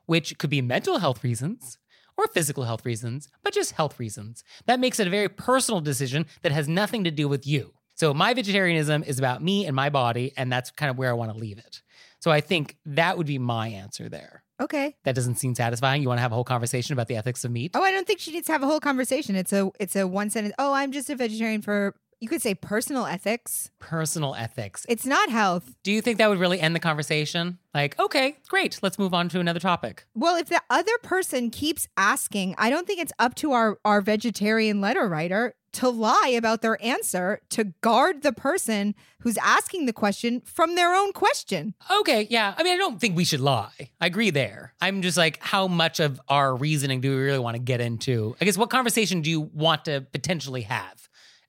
which 0.07 0.39
could 0.39 0.49
be 0.49 0.63
mental 0.63 0.99
health 1.01 1.25
reasons 1.25 1.79
or 2.17 2.29
physical 2.29 2.63
health 2.63 2.87
reasons, 2.87 3.29
but 3.43 3.53
just 3.53 3.73
health 3.73 3.99
reasons. 3.99 4.45
That 4.67 4.79
makes 4.79 5.01
it 5.01 5.09
a 5.09 5.11
very 5.11 5.29
personal 5.29 5.81
decision 5.81 6.27
that 6.43 6.53
has 6.53 6.69
nothing 6.69 7.03
to 7.03 7.11
do 7.11 7.27
with 7.27 7.49
you. 7.49 7.73
So 7.97 8.15
my 8.15 8.33
vegetarianism 8.33 9.03
is 9.03 9.19
about 9.19 9.43
me 9.43 9.67
and 9.67 9.75
my 9.75 9.91
body, 9.91 10.35
and 10.37 10.53
that's 10.53 10.71
kind 10.71 10.89
of 10.89 10.97
where 10.97 11.11
I 11.11 11.15
want 11.15 11.33
to 11.33 11.37
leave 11.37 11.59
it. 11.59 11.83
So 12.21 12.31
I 12.31 12.41
think 12.41 12.77
that 12.87 13.19
would 13.19 13.27
be 13.27 13.41
my 13.41 13.67
answer 13.67 14.09
there. 14.09 14.45
Okay. 14.61 14.95
That 15.03 15.17
doesn't 15.17 15.35
seem 15.35 15.57
satisfying. 15.57 16.03
You 16.03 16.09
want 16.11 16.19
to 16.19 16.23
have 16.23 16.31
a 16.31 16.37
whole 16.37 16.45
conversation 16.45 16.93
about 16.93 17.09
the 17.09 17.17
ethics 17.17 17.45
of 17.45 17.51
meat? 17.51 17.73
Oh, 17.75 17.83
I 17.83 17.91
don't 17.91 18.07
think 18.07 18.21
she 18.21 18.31
needs 18.31 18.47
to 18.47 18.53
have 18.53 18.63
a 18.63 18.67
whole 18.67 18.79
conversation. 18.79 19.35
It's 19.35 19.53
a 19.53 19.73
it's 19.81 19.97
a 19.97 20.07
one 20.07 20.31
sentence. 20.31 20.55
Oh, 20.61 20.73
I'm 20.73 20.93
just 20.93 21.11
a 21.11 21.17
vegetarian 21.17 21.61
for 21.61 21.97
you 22.23 22.29
could 22.29 22.41
say 22.41 22.55
personal 22.55 23.05
ethics. 23.05 23.73
Personal 23.81 24.37
ethics. 24.37 24.87
It's 24.89 25.05
not 25.05 25.29
health. 25.29 25.75
Do 25.83 25.91
you 25.91 26.01
think 26.01 26.19
that 26.19 26.29
would 26.29 26.39
really 26.39 26.61
end 26.61 26.73
the 26.73 26.79
conversation? 26.79 27.59
Like, 27.75 27.99
okay, 27.99 28.37
great, 28.47 28.79
let's 28.81 28.97
move 28.97 29.13
on 29.13 29.29
to 29.31 29.41
another 29.41 29.59
topic. 29.59 30.07
Well, 30.15 30.37
if 30.37 30.49
the 30.49 30.63
other 30.71 30.97
person 31.03 31.51
keeps 31.51 31.89
asking, 31.97 32.55
I 32.59 32.71
don't 32.71 32.87
think 32.87 33.01
it's 33.01 33.13
up 33.19 33.35
to 33.37 33.53
our 33.53 33.79
our 33.85 34.01
vegetarian 34.01 34.81
letter 34.81 35.09
writer 35.09 35.57
to 35.73 35.89
lie 35.89 36.33
about 36.37 36.63
their 36.63 36.81
answer 36.85 37.41
to 37.51 37.73
guard 37.81 38.23
the 38.23 38.33
person 38.33 38.95
who's 39.21 39.39
asking 39.39 39.87
the 39.87 39.93
question 39.93 40.43
from 40.45 40.75
their 40.75 40.95
own 40.95 41.13
question. 41.13 41.75
Okay, 42.01 42.27
yeah. 42.31 42.55
I 42.57 42.63
mean, 42.63 42.75
I 42.75 42.77
don't 42.77 43.01
think 43.01 43.17
we 43.17 43.25
should 43.25 43.41
lie. 43.41 43.91
I 44.01 44.07
agree 44.07 44.31
there. 44.31 44.75
I'm 44.81 45.03
just 45.03 45.17
like, 45.17 45.43
how 45.43 45.69
much 45.69 45.99
of 45.99 46.21
our 46.29 46.55
reasoning 46.55 47.01
do 47.01 47.11
we 47.11 47.23
really 47.23 47.39
want 47.39 47.55
to 47.55 47.63
get 47.63 47.81
into? 47.81 48.37
I 48.41 48.45
guess 48.45 48.59
what 48.59 48.71
conversation 48.71 49.23
do 49.23 49.31
you 49.31 49.41
want 49.41 49.87
to 49.87 50.03
potentially 50.13 50.63
have 50.63 51.02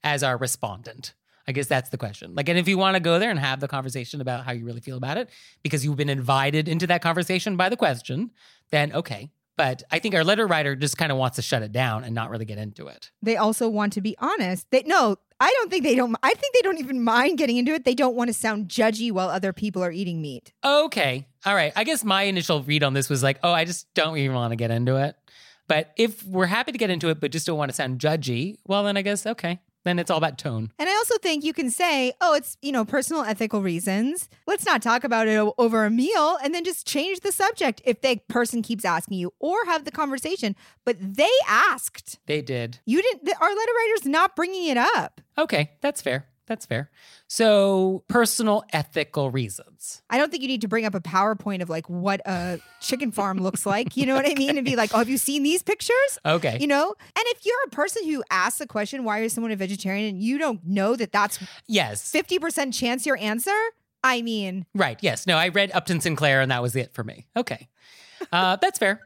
as 0.04 0.22
our 0.22 0.36
respondent? 0.36 1.14
I 1.46 1.52
guess 1.52 1.66
that's 1.66 1.90
the 1.90 1.98
question. 1.98 2.34
Like, 2.34 2.48
and 2.48 2.58
if 2.58 2.68
you 2.68 2.78
want 2.78 2.94
to 2.94 3.00
go 3.00 3.18
there 3.18 3.30
and 3.30 3.38
have 3.38 3.60
the 3.60 3.68
conversation 3.68 4.20
about 4.20 4.44
how 4.44 4.52
you 4.52 4.64
really 4.64 4.80
feel 4.80 4.96
about 4.96 5.18
it 5.18 5.28
because 5.62 5.84
you've 5.84 5.96
been 5.96 6.08
invited 6.08 6.68
into 6.68 6.86
that 6.86 7.02
conversation 7.02 7.56
by 7.56 7.68
the 7.68 7.76
question, 7.76 8.30
then 8.70 8.92
okay. 8.92 9.30
But 9.56 9.84
I 9.90 10.00
think 10.00 10.14
our 10.14 10.24
letter 10.24 10.46
writer 10.46 10.74
just 10.74 10.98
kind 10.98 11.12
of 11.12 11.18
wants 11.18 11.36
to 11.36 11.42
shut 11.42 11.62
it 11.62 11.70
down 11.70 12.02
and 12.02 12.14
not 12.14 12.30
really 12.30 12.44
get 12.44 12.58
into 12.58 12.88
it. 12.88 13.12
They 13.22 13.36
also 13.36 13.68
want 13.68 13.92
to 13.92 14.00
be 14.00 14.16
honest. 14.18 14.68
They 14.70 14.82
no, 14.84 15.16
I 15.38 15.52
don't 15.58 15.70
think 15.70 15.84
they 15.84 15.94
don't 15.94 16.16
I 16.24 16.34
think 16.34 16.54
they 16.54 16.62
don't 16.62 16.78
even 16.78 17.04
mind 17.04 17.38
getting 17.38 17.56
into 17.56 17.72
it. 17.72 17.84
They 17.84 17.94
don't 17.94 18.16
want 18.16 18.28
to 18.28 18.34
sound 18.34 18.68
judgy 18.68 19.12
while 19.12 19.28
other 19.28 19.52
people 19.52 19.84
are 19.84 19.92
eating 19.92 20.20
meat. 20.20 20.52
Okay. 20.64 21.28
All 21.44 21.54
right. 21.54 21.72
I 21.76 21.84
guess 21.84 22.02
my 22.02 22.22
initial 22.22 22.64
read 22.64 22.82
on 22.82 22.94
this 22.94 23.08
was 23.08 23.22
like, 23.22 23.38
oh, 23.44 23.52
I 23.52 23.64
just 23.64 23.92
don't 23.94 24.16
even 24.16 24.34
want 24.34 24.50
to 24.50 24.56
get 24.56 24.72
into 24.72 24.96
it. 24.96 25.14
But 25.68 25.92
if 25.96 26.24
we're 26.24 26.46
happy 26.46 26.72
to 26.72 26.78
get 26.78 26.90
into 26.90 27.08
it, 27.08 27.20
but 27.20 27.30
just 27.30 27.46
don't 27.46 27.56
want 27.56 27.70
to 27.70 27.74
sound 27.74 27.98
judgy, 28.00 28.56
well, 28.66 28.84
then 28.84 28.96
I 28.96 29.02
guess, 29.02 29.24
okay. 29.24 29.60
Then 29.84 29.98
it's 29.98 30.10
all 30.10 30.18
about 30.18 30.38
tone. 30.38 30.72
And 30.78 30.88
I 30.88 30.92
also 30.92 31.16
think 31.18 31.44
you 31.44 31.52
can 31.52 31.70
say, 31.70 32.12
oh, 32.20 32.34
it's, 32.34 32.56
you 32.62 32.72
know, 32.72 32.84
personal 32.84 33.22
ethical 33.22 33.62
reasons. 33.62 34.28
Let's 34.46 34.64
not 34.64 34.82
talk 34.82 35.04
about 35.04 35.28
it 35.28 35.38
over 35.58 35.84
a 35.84 35.90
meal 35.90 36.38
and 36.42 36.54
then 36.54 36.64
just 36.64 36.86
change 36.86 37.20
the 37.20 37.32
subject 37.32 37.82
if 37.84 38.00
the 38.00 38.20
person 38.28 38.62
keeps 38.62 38.84
asking 38.84 39.18
you 39.18 39.32
or 39.40 39.56
have 39.66 39.84
the 39.84 39.90
conversation. 39.90 40.56
But 40.84 40.96
they 41.00 41.30
asked. 41.46 42.18
They 42.26 42.40
did. 42.42 42.78
You 42.86 43.02
didn't, 43.02 43.24
the- 43.26 43.36
our 43.40 43.48
letter 43.54 43.72
writer's 43.76 44.06
not 44.06 44.34
bringing 44.34 44.68
it 44.68 44.76
up. 44.78 45.20
Okay. 45.38 45.72
That's 45.82 46.00
fair. 46.02 46.26
That's 46.46 46.66
fair. 46.66 46.90
So, 47.26 48.04
personal 48.08 48.64
ethical 48.72 49.30
reasons. 49.30 50.02
I 50.10 50.18
don't 50.18 50.30
think 50.30 50.42
you 50.42 50.48
need 50.48 50.60
to 50.60 50.68
bring 50.68 50.84
up 50.84 50.94
a 50.94 51.00
PowerPoint 51.00 51.62
of 51.62 51.70
like 51.70 51.88
what 51.88 52.20
a 52.26 52.60
chicken 52.80 53.12
farm 53.12 53.38
looks 53.38 53.64
like. 53.64 53.96
You 53.96 54.04
know 54.06 54.14
what 54.14 54.28
I 54.28 54.34
mean? 54.34 54.58
And 54.58 54.64
be 54.64 54.76
like, 54.76 54.92
oh, 54.92 54.98
have 54.98 55.08
you 55.08 55.16
seen 55.16 55.42
these 55.42 55.62
pictures? 55.62 56.18
Okay. 56.26 56.58
You 56.60 56.66
know? 56.66 56.94
And 57.00 57.24
if 57.28 57.46
you're 57.46 57.64
a 57.66 57.70
person 57.70 58.04
who 58.04 58.22
asks 58.30 58.58
the 58.58 58.66
question, 58.66 59.04
why 59.04 59.20
is 59.20 59.32
someone 59.32 59.52
a 59.52 59.56
vegetarian? 59.56 60.08
And 60.08 60.22
you 60.22 60.36
don't 60.36 60.60
know 60.64 60.96
that 60.96 61.12
that's 61.12 61.38
yes. 61.66 62.12
50% 62.12 62.74
chance 62.74 63.06
your 63.06 63.16
answer, 63.16 63.56
I 64.02 64.20
mean, 64.20 64.66
Right. 64.74 64.98
Yes. 65.00 65.26
No, 65.26 65.38
I 65.38 65.48
read 65.48 65.70
Upton 65.72 66.00
Sinclair 66.00 66.42
and 66.42 66.50
that 66.50 66.60
was 66.60 66.76
it 66.76 66.92
for 66.92 67.02
me. 67.02 67.26
Okay. 67.36 67.68
Uh, 68.32 68.56
that's 68.56 68.78
fair. 68.78 69.00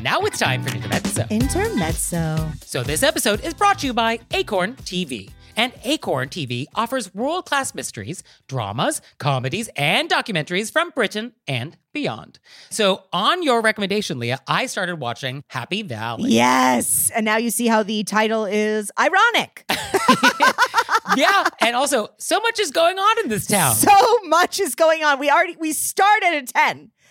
And 0.00 0.04
now 0.06 0.20
it's 0.20 0.38
time 0.38 0.62
for 0.62 0.74
Intermezzo. 0.74 1.26
intermezzo. 1.28 2.52
So, 2.64 2.82
this 2.82 3.02
episode 3.02 3.44
is 3.44 3.52
brought 3.52 3.80
to 3.80 3.86
you 3.86 3.92
by 3.92 4.18
Acorn 4.30 4.76
TV. 4.76 5.28
And 5.58 5.74
Acorn 5.84 6.30
TV 6.30 6.64
offers 6.74 7.14
world 7.14 7.44
class 7.44 7.74
mysteries, 7.74 8.22
dramas, 8.48 9.02
comedies, 9.18 9.68
and 9.76 10.08
documentaries 10.08 10.72
from 10.72 10.88
Britain 10.94 11.34
and 11.46 11.76
beyond. 11.92 12.38
So, 12.70 13.02
on 13.12 13.42
your 13.42 13.60
recommendation, 13.60 14.18
Leah, 14.18 14.38
I 14.48 14.64
started 14.64 14.96
watching 14.96 15.44
Happy 15.48 15.82
Valley. 15.82 16.30
Yes. 16.30 17.10
And 17.14 17.26
now 17.26 17.36
you 17.36 17.50
see 17.50 17.66
how 17.66 17.82
the 17.82 18.02
title 18.02 18.46
is 18.46 18.90
ironic. 18.98 19.66
yeah. 21.14 21.44
And 21.60 21.76
also, 21.76 22.08
so 22.16 22.40
much 22.40 22.58
is 22.58 22.70
going 22.70 22.98
on 22.98 23.24
in 23.24 23.28
this 23.28 23.46
town. 23.46 23.74
So 23.74 24.18
much 24.24 24.60
is 24.60 24.74
going 24.74 25.04
on. 25.04 25.18
We 25.18 25.28
already 25.30 25.56
we 25.60 25.74
start 25.74 26.22
at 26.22 26.32
a 26.32 26.46
10 26.46 26.90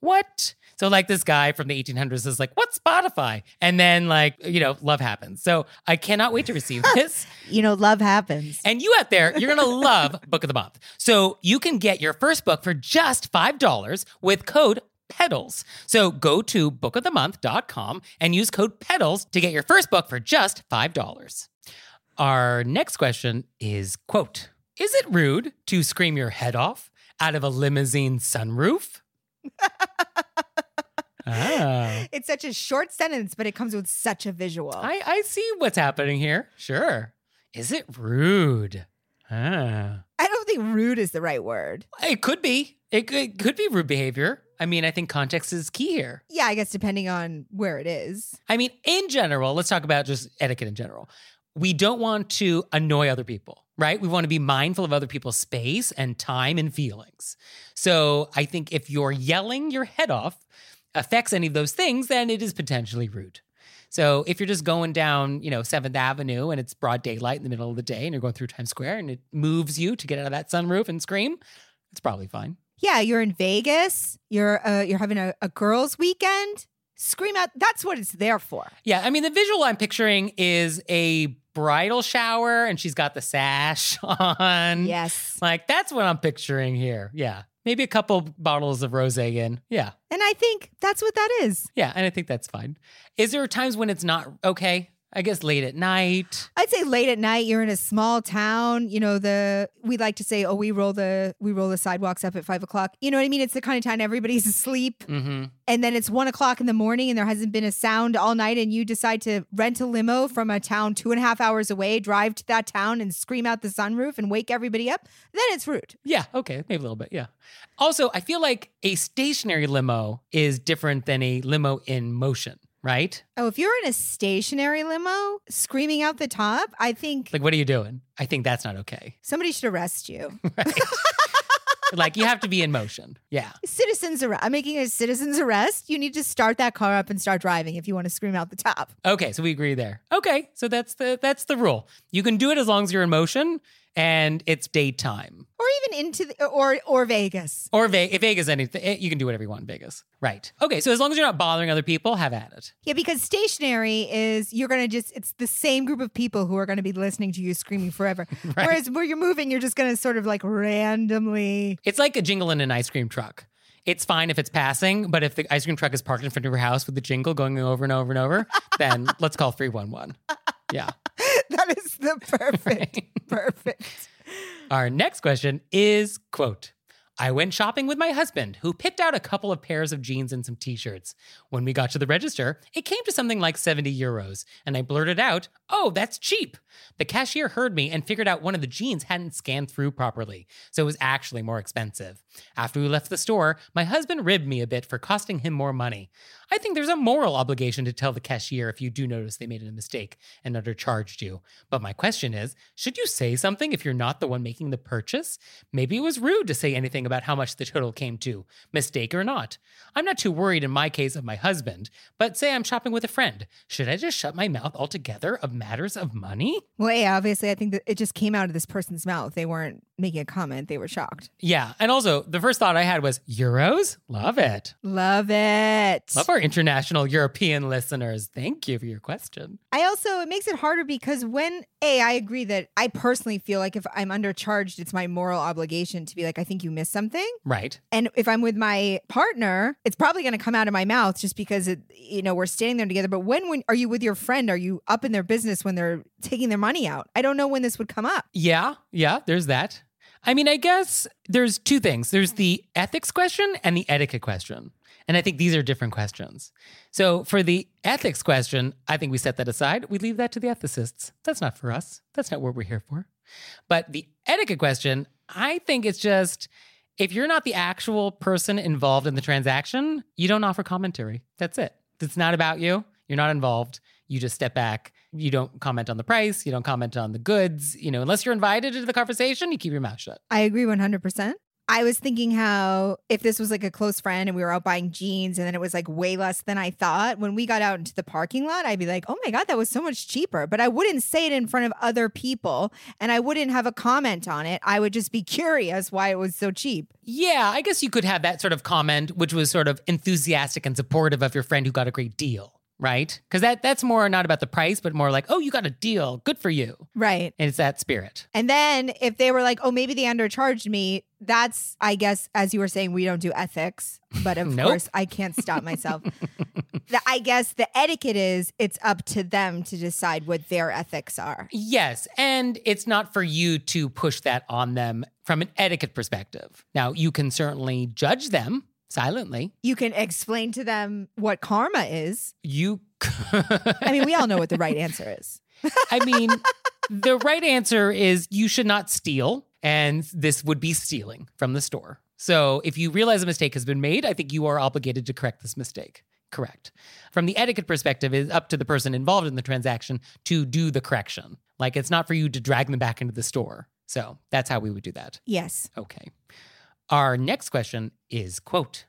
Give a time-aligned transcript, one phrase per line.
[0.00, 0.54] What?
[0.78, 3.42] So, like, this guy from the 1800s is like, What's Spotify?
[3.60, 5.42] And then, like, you know, love happens.
[5.42, 7.26] So, I cannot wait to receive this.
[7.48, 8.60] You know, love happens.
[8.64, 10.78] And you out there, you're going to love Book of the Month.
[10.98, 15.64] So you can get your first book for just $5 with code PEDALS.
[15.86, 20.68] So go to bookofthemonth.com and use code PEDALS to get your first book for just
[20.68, 21.48] $5.
[22.18, 26.90] Our next question is quote, is it rude to scream your head off
[27.20, 29.00] out of a limousine sunroof?
[31.26, 32.06] Ah.
[32.12, 34.74] It's such a short sentence, but it comes with such a visual.
[34.74, 36.48] I, I see what's happening here.
[36.56, 37.12] Sure.
[37.54, 38.86] Is it rude?
[39.30, 40.04] Ah.
[40.18, 41.86] I don't think rude is the right word.
[42.02, 42.78] It could be.
[42.90, 44.42] It could, it could be rude behavior.
[44.60, 46.24] I mean, I think context is key here.
[46.30, 48.36] Yeah, I guess depending on where it is.
[48.48, 51.08] I mean, in general, let's talk about just etiquette in general.
[51.54, 54.00] We don't want to annoy other people, right?
[54.00, 57.36] We want to be mindful of other people's space and time and feelings.
[57.74, 60.44] So I think if you're yelling your head off
[60.94, 63.40] affects any of those things, then it is potentially rude.
[63.90, 67.44] So if you're just going down, you know, 7th Avenue and it's broad daylight in
[67.44, 69.96] the middle of the day and you're going through Times Square and it moves you
[69.96, 71.38] to get out of that sunroof and scream,
[71.90, 72.56] it's probably fine.
[72.78, 74.18] Yeah, you're in Vegas.
[74.28, 76.66] You're uh, you're having a, a girls' weekend.
[76.96, 77.50] Scream out.
[77.56, 78.66] That's what it's there for.
[78.84, 83.20] Yeah, I mean, the visual I'm picturing is a bridal shower and she's got the
[83.20, 84.86] sash on.
[84.86, 85.36] Yes.
[85.42, 87.10] Like, that's what I'm picturing here.
[87.12, 87.42] Yeah.
[87.64, 89.60] Maybe a couple bottles of rose in.
[89.68, 89.90] Yeah.
[90.10, 91.66] And I think that's what that is.
[91.74, 91.92] Yeah.
[91.94, 92.78] And I think that's fine.
[93.16, 94.90] Is there times when it's not okay?
[95.12, 96.50] I guess late at night.
[96.56, 97.46] I'd say late at night.
[97.46, 98.88] You're in a small town.
[98.90, 102.24] You know the we like to say, oh, we roll the we roll the sidewalks
[102.24, 102.94] up at five o'clock.
[103.00, 103.40] You know what I mean?
[103.40, 105.44] It's the kind of time everybody's asleep, Mm-hmm.
[105.66, 108.34] and then it's one o'clock in the morning, and there hasn't been a sound all
[108.34, 111.40] night, and you decide to rent a limo from a town two and a half
[111.40, 115.08] hours away, drive to that town, and scream out the sunroof and wake everybody up.
[115.32, 115.94] Then it's rude.
[116.04, 116.24] Yeah.
[116.34, 116.64] Okay.
[116.68, 117.08] Maybe a little bit.
[117.12, 117.26] Yeah.
[117.78, 123.22] Also, I feel like a stationary limo is different than a limo in motion, right?
[123.36, 127.52] Oh, if you're in a stationary limo screaming out the top, I think Like, what
[127.52, 128.02] are you doing?
[128.18, 129.16] I think that's not okay.
[129.22, 130.38] somebody should arrest you.
[130.56, 130.80] Right?
[131.92, 133.18] like, you have to be in motion.
[133.30, 133.50] Yeah.
[133.64, 134.44] Citizens arrest.
[134.44, 135.88] I'm making a citizen's arrest.
[135.90, 138.34] You need to start that car up and start driving if you want to scream
[138.34, 138.92] out the top.
[139.04, 140.02] Okay, so we agree there.
[140.12, 141.88] Okay, so that's the that's the rule.
[142.10, 143.60] You can do it as long as you're in motion
[143.98, 145.46] and it's daytime.
[145.58, 147.68] Or even into the, or or Vegas.
[147.72, 150.04] Or Ve- Vegas anything, eh, you can do whatever you want in Vegas.
[150.20, 150.50] Right.
[150.62, 152.72] Okay, so as long as you're not bothering other people, have at it.
[152.84, 156.64] Yeah, because stationary is you're gonna just it's the same group of people who are
[156.64, 158.26] gonna be listening to you screaming forever.
[158.56, 158.66] Right.
[158.66, 161.78] Whereas where you're moving, you're just gonna sort of like randomly.
[161.84, 163.46] It's like a jingle in an ice cream truck.
[163.84, 166.46] It's fine if it's passing, but if the ice cream truck is parked in front
[166.46, 168.46] of your house with the jingle going over and over and over,
[168.78, 170.16] then let's call 311.
[170.72, 170.90] Yeah.
[171.50, 174.08] that is the perfect, perfect.
[174.70, 176.72] Our next question is quote
[177.20, 180.32] I went shopping with my husband, who picked out a couple of pairs of jeans
[180.32, 181.16] and some t shirts.
[181.50, 184.82] When we got to the register, it came to something like 70 euros, and I
[184.82, 186.56] blurted out, Oh, that's cheap.
[186.96, 190.46] The cashier heard me and figured out one of the jeans hadn't scanned through properly,
[190.70, 192.22] so it was actually more expensive.
[192.56, 195.72] After we left the store, my husband ribbed me a bit for costing him more
[195.72, 196.10] money.
[196.50, 199.46] I think there's a moral obligation to tell the cashier if you do notice they
[199.46, 201.40] made a mistake and undercharged you.
[201.68, 204.78] But my question is should you say something if you're not the one making the
[204.78, 205.38] purchase?
[205.72, 209.14] Maybe it was rude to say anything about how much the total came to, mistake
[209.14, 209.58] or not.
[209.94, 213.04] I'm not too worried in my case of my husband, but say I'm shopping with
[213.04, 213.46] a friend.
[213.66, 216.60] Should I just shut my mouth altogether of matters of money?
[216.78, 219.34] Well, yeah, obviously, I think that it just came out of this person's mouth.
[219.34, 221.30] They weren't making a comment; they were shocked.
[221.40, 221.72] Yeah.
[221.78, 223.96] And also, the first thought I had was euros?
[224.08, 224.74] Love it.
[224.82, 226.12] Love it.
[226.14, 228.28] Love our international European listeners.
[228.32, 229.58] Thank you for your question.
[229.72, 233.60] I also it makes it harder because when a I agree that I personally feel
[233.60, 236.92] like if I'm undercharged, it's my moral obligation to be like, I think you missed
[236.92, 237.28] something.
[237.44, 237.80] Right.
[237.92, 241.18] And if I'm with my partner, it's probably going to come out of my mouth
[241.18, 243.08] just because it, you know, we're standing there together.
[243.08, 244.50] But when, when are you with your friend?
[244.50, 247.08] Are you up in their business when they're taking their money out?
[247.14, 248.26] I don't know when this would come up.
[248.32, 249.82] Yeah, yeah, there's that.
[250.24, 254.72] I mean, I guess there's two things there's the ethics question and the etiquette question.
[255.06, 256.52] And I think these are different questions.
[256.90, 259.86] So, for the ethics question, I think we set that aside.
[259.88, 261.12] We leave that to the ethicists.
[261.24, 262.02] That's not for us.
[262.12, 263.06] That's not what we're here for.
[263.68, 266.48] But the etiquette question, I think it's just
[266.98, 271.22] if you're not the actual person involved in the transaction, you don't offer commentary.
[271.38, 271.74] That's it.
[272.00, 272.84] It's not about you.
[273.08, 273.80] You're not involved.
[274.08, 274.92] You just step back.
[275.12, 276.44] You don't comment on the price.
[276.44, 277.76] You don't comment on the goods.
[277.76, 280.20] You know, unless you're invited into the conversation, you keep your mouth shut.
[280.30, 281.34] I agree 100%.
[281.70, 284.64] I was thinking how if this was like a close friend and we were out
[284.64, 287.60] buying jeans and then it was like way less than I thought, when we got
[287.60, 290.08] out into the parking lot, I'd be like, oh my God, that was so much
[290.08, 290.46] cheaper.
[290.46, 293.72] But I wouldn't say it in front of other people and I wouldn't have a
[293.72, 294.62] comment on it.
[294.64, 296.86] I would just be curious why it was so cheap.
[297.02, 300.64] Yeah, I guess you could have that sort of comment, which was sort of enthusiastic
[300.64, 303.20] and supportive of your friend who got a great deal, right?
[303.28, 305.70] Because that that's more not about the price, but more like, oh, you got a
[305.70, 307.34] deal, good for you, Right.
[307.38, 308.26] and it's that spirit.
[308.34, 312.54] And then if they were like, oh, maybe they undercharged me, that's, I guess, as
[312.54, 313.98] you were saying, we don't do ethics.
[314.22, 314.66] But of Nope.
[314.68, 316.02] course, I can't stop myself.
[316.88, 321.18] the, I guess the etiquette is it's up to them to decide what their ethics
[321.18, 321.48] are.
[321.52, 326.64] Yes, and it's not for you to push that on them from an etiquette perspective.
[326.74, 329.52] Now, you can certainly judge them silently.
[329.62, 332.34] You can explain to them what karma is.
[332.42, 332.80] You
[333.32, 335.40] I mean, we all know what the right answer is.
[335.90, 336.30] I mean,
[336.90, 341.60] the right answer is you should not steal, and this would be stealing from the
[341.60, 342.00] store.
[342.16, 345.12] So if you realize a mistake has been made, I think you are obligated to
[345.12, 346.04] correct this mistake.
[346.30, 346.72] Correct.
[347.12, 350.70] From the etiquette perspective, it's up to the person involved in the transaction to do
[350.70, 351.38] the correction.
[351.58, 353.68] Like it's not for you to drag them back into the store.
[353.86, 355.20] So that's how we would do that.
[355.24, 355.70] Yes.
[355.78, 356.08] Okay.
[356.90, 358.86] Our next question is quote,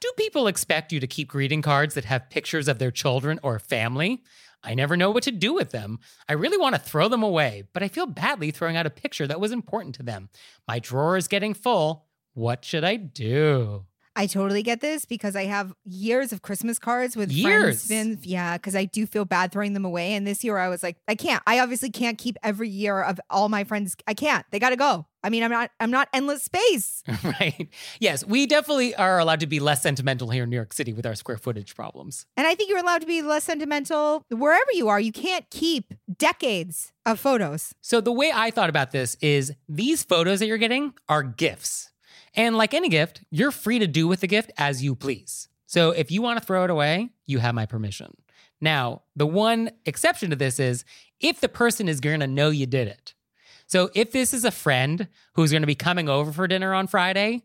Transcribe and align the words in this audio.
do 0.00 0.10
people 0.16 0.46
expect 0.46 0.92
you 0.92 1.00
to 1.00 1.06
keep 1.06 1.28
greeting 1.28 1.60
cards 1.60 1.94
that 1.94 2.06
have 2.06 2.30
pictures 2.30 2.68
of 2.68 2.78
their 2.78 2.90
children 2.90 3.38
or 3.42 3.58
family? 3.58 4.22
I 4.62 4.74
never 4.74 4.96
know 4.96 5.10
what 5.10 5.24
to 5.24 5.30
do 5.30 5.52
with 5.52 5.70
them. 5.70 5.98
I 6.26 6.32
really 6.32 6.56
want 6.56 6.74
to 6.74 6.80
throw 6.80 7.08
them 7.08 7.22
away, 7.22 7.64
but 7.74 7.82
I 7.82 7.88
feel 7.88 8.06
badly 8.06 8.50
throwing 8.50 8.76
out 8.76 8.86
a 8.86 8.90
picture 8.90 9.26
that 9.26 9.40
was 9.40 9.52
important 9.52 9.94
to 9.96 10.02
them. 10.02 10.30
My 10.66 10.78
drawer 10.78 11.18
is 11.18 11.28
getting 11.28 11.52
full. 11.52 12.06
What 12.32 12.64
should 12.64 12.82
I 12.82 12.96
do? 12.96 13.84
I 14.16 14.26
totally 14.26 14.62
get 14.62 14.80
this 14.80 15.04
because 15.04 15.34
I 15.34 15.44
have 15.44 15.74
years 15.84 16.32
of 16.32 16.42
Christmas 16.42 16.78
cards 16.78 17.16
with 17.16 17.32
Years? 17.32 17.86
friends. 17.86 17.88
Been, 17.88 18.18
yeah, 18.22 18.56
because 18.56 18.76
I 18.76 18.84
do 18.84 19.06
feel 19.06 19.24
bad 19.24 19.50
throwing 19.50 19.72
them 19.72 19.84
away. 19.84 20.14
And 20.14 20.26
this 20.26 20.44
year 20.44 20.56
I 20.56 20.68
was 20.68 20.82
like, 20.82 20.96
I 21.08 21.14
can't. 21.14 21.42
I 21.46 21.58
obviously 21.58 21.90
can't 21.90 22.16
keep 22.16 22.36
every 22.42 22.68
year 22.68 23.02
of 23.02 23.20
all 23.28 23.48
my 23.48 23.64
friends. 23.64 23.96
I 24.06 24.14
can't. 24.14 24.46
They 24.50 24.58
got 24.58 24.70
to 24.70 24.76
go. 24.76 25.06
I 25.24 25.30
mean, 25.30 25.42
I'm 25.42 25.50
not. 25.50 25.70
I'm 25.80 25.90
not 25.90 26.08
endless 26.12 26.42
space. 26.42 27.02
right. 27.24 27.68
Yes, 27.98 28.26
we 28.26 28.46
definitely 28.46 28.94
are 28.94 29.18
allowed 29.18 29.40
to 29.40 29.46
be 29.46 29.58
less 29.58 29.80
sentimental 29.80 30.28
here 30.28 30.44
in 30.44 30.50
New 30.50 30.56
York 30.56 30.74
City 30.74 30.92
with 30.92 31.06
our 31.06 31.14
square 31.14 31.38
footage 31.38 31.74
problems. 31.74 32.26
And 32.36 32.46
I 32.46 32.54
think 32.54 32.68
you're 32.68 32.78
allowed 32.78 33.00
to 33.00 33.06
be 33.06 33.22
less 33.22 33.44
sentimental 33.44 34.22
wherever 34.28 34.70
you 34.74 34.88
are. 34.88 35.00
You 35.00 35.12
can't 35.12 35.48
keep 35.50 35.94
decades 36.18 36.92
of 37.06 37.18
photos. 37.18 37.74
So 37.80 38.02
the 38.02 38.12
way 38.12 38.32
I 38.34 38.50
thought 38.50 38.68
about 38.68 38.90
this 38.90 39.16
is 39.22 39.52
these 39.66 40.02
photos 40.02 40.40
that 40.40 40.46
you're 40.46 40.58
getting 40.58 40.92
are 41.08 41.22
gifts. 41.22 41.90
And 42.34 42.56
like 42.56 42.74
any 42.74 42.88
gift, 42.88 43.22
you're 43.30 43.50
free 43.50 43.78
to 43.78 43.86
do 43.86 44.08
with 44.08 44.20
the 44.20 44.26
gift 44.26 44.50
as 44.58 44.82
you 44.82 44.94
please. 44.94 45.48
So 45.66 45.90
if 45.90 46.10
you 46.10 46.22
want 46.22 46.40
to 46.40 46.44
throw 46.44 46.64
it 46.64 46.70
away, 46.70 47.10
you 47.26 47.38
have 47.38 47.54
my 47.54 47.66
permission. 47.66 48.16
Now, 48.60 49.02
the 49.16 49.26
one 49.26 49.70
exception 49.84 50.30
to 50.30 50.36
this 50.36 50.58
is 50.58 50.84
if 51.20 51.40
the 51.40 51.48
person 51.48 51.88
is 51.88 52.00
going 52.00 52.20
to 52.20 52.26
know 52.26 52.50
you 52.50 52.66
did 52.66 52.88
it. 52.88 53.14
So 53.66 53.90
if 53.94 54.12
this 54.12 54.34
is 54.34 54.44
a 54.44 54.50
friend 54.50 55.08
who's 55.34 55.50
going 55.50 55.62
to 55.62 55.66
be 55.66 55.74
coming 55.74 56.08
over 56.08 56.32
for 56.32 56.46
dinner 56.46 56.74
on 56.74 56.86
Friday, 56.86 57.42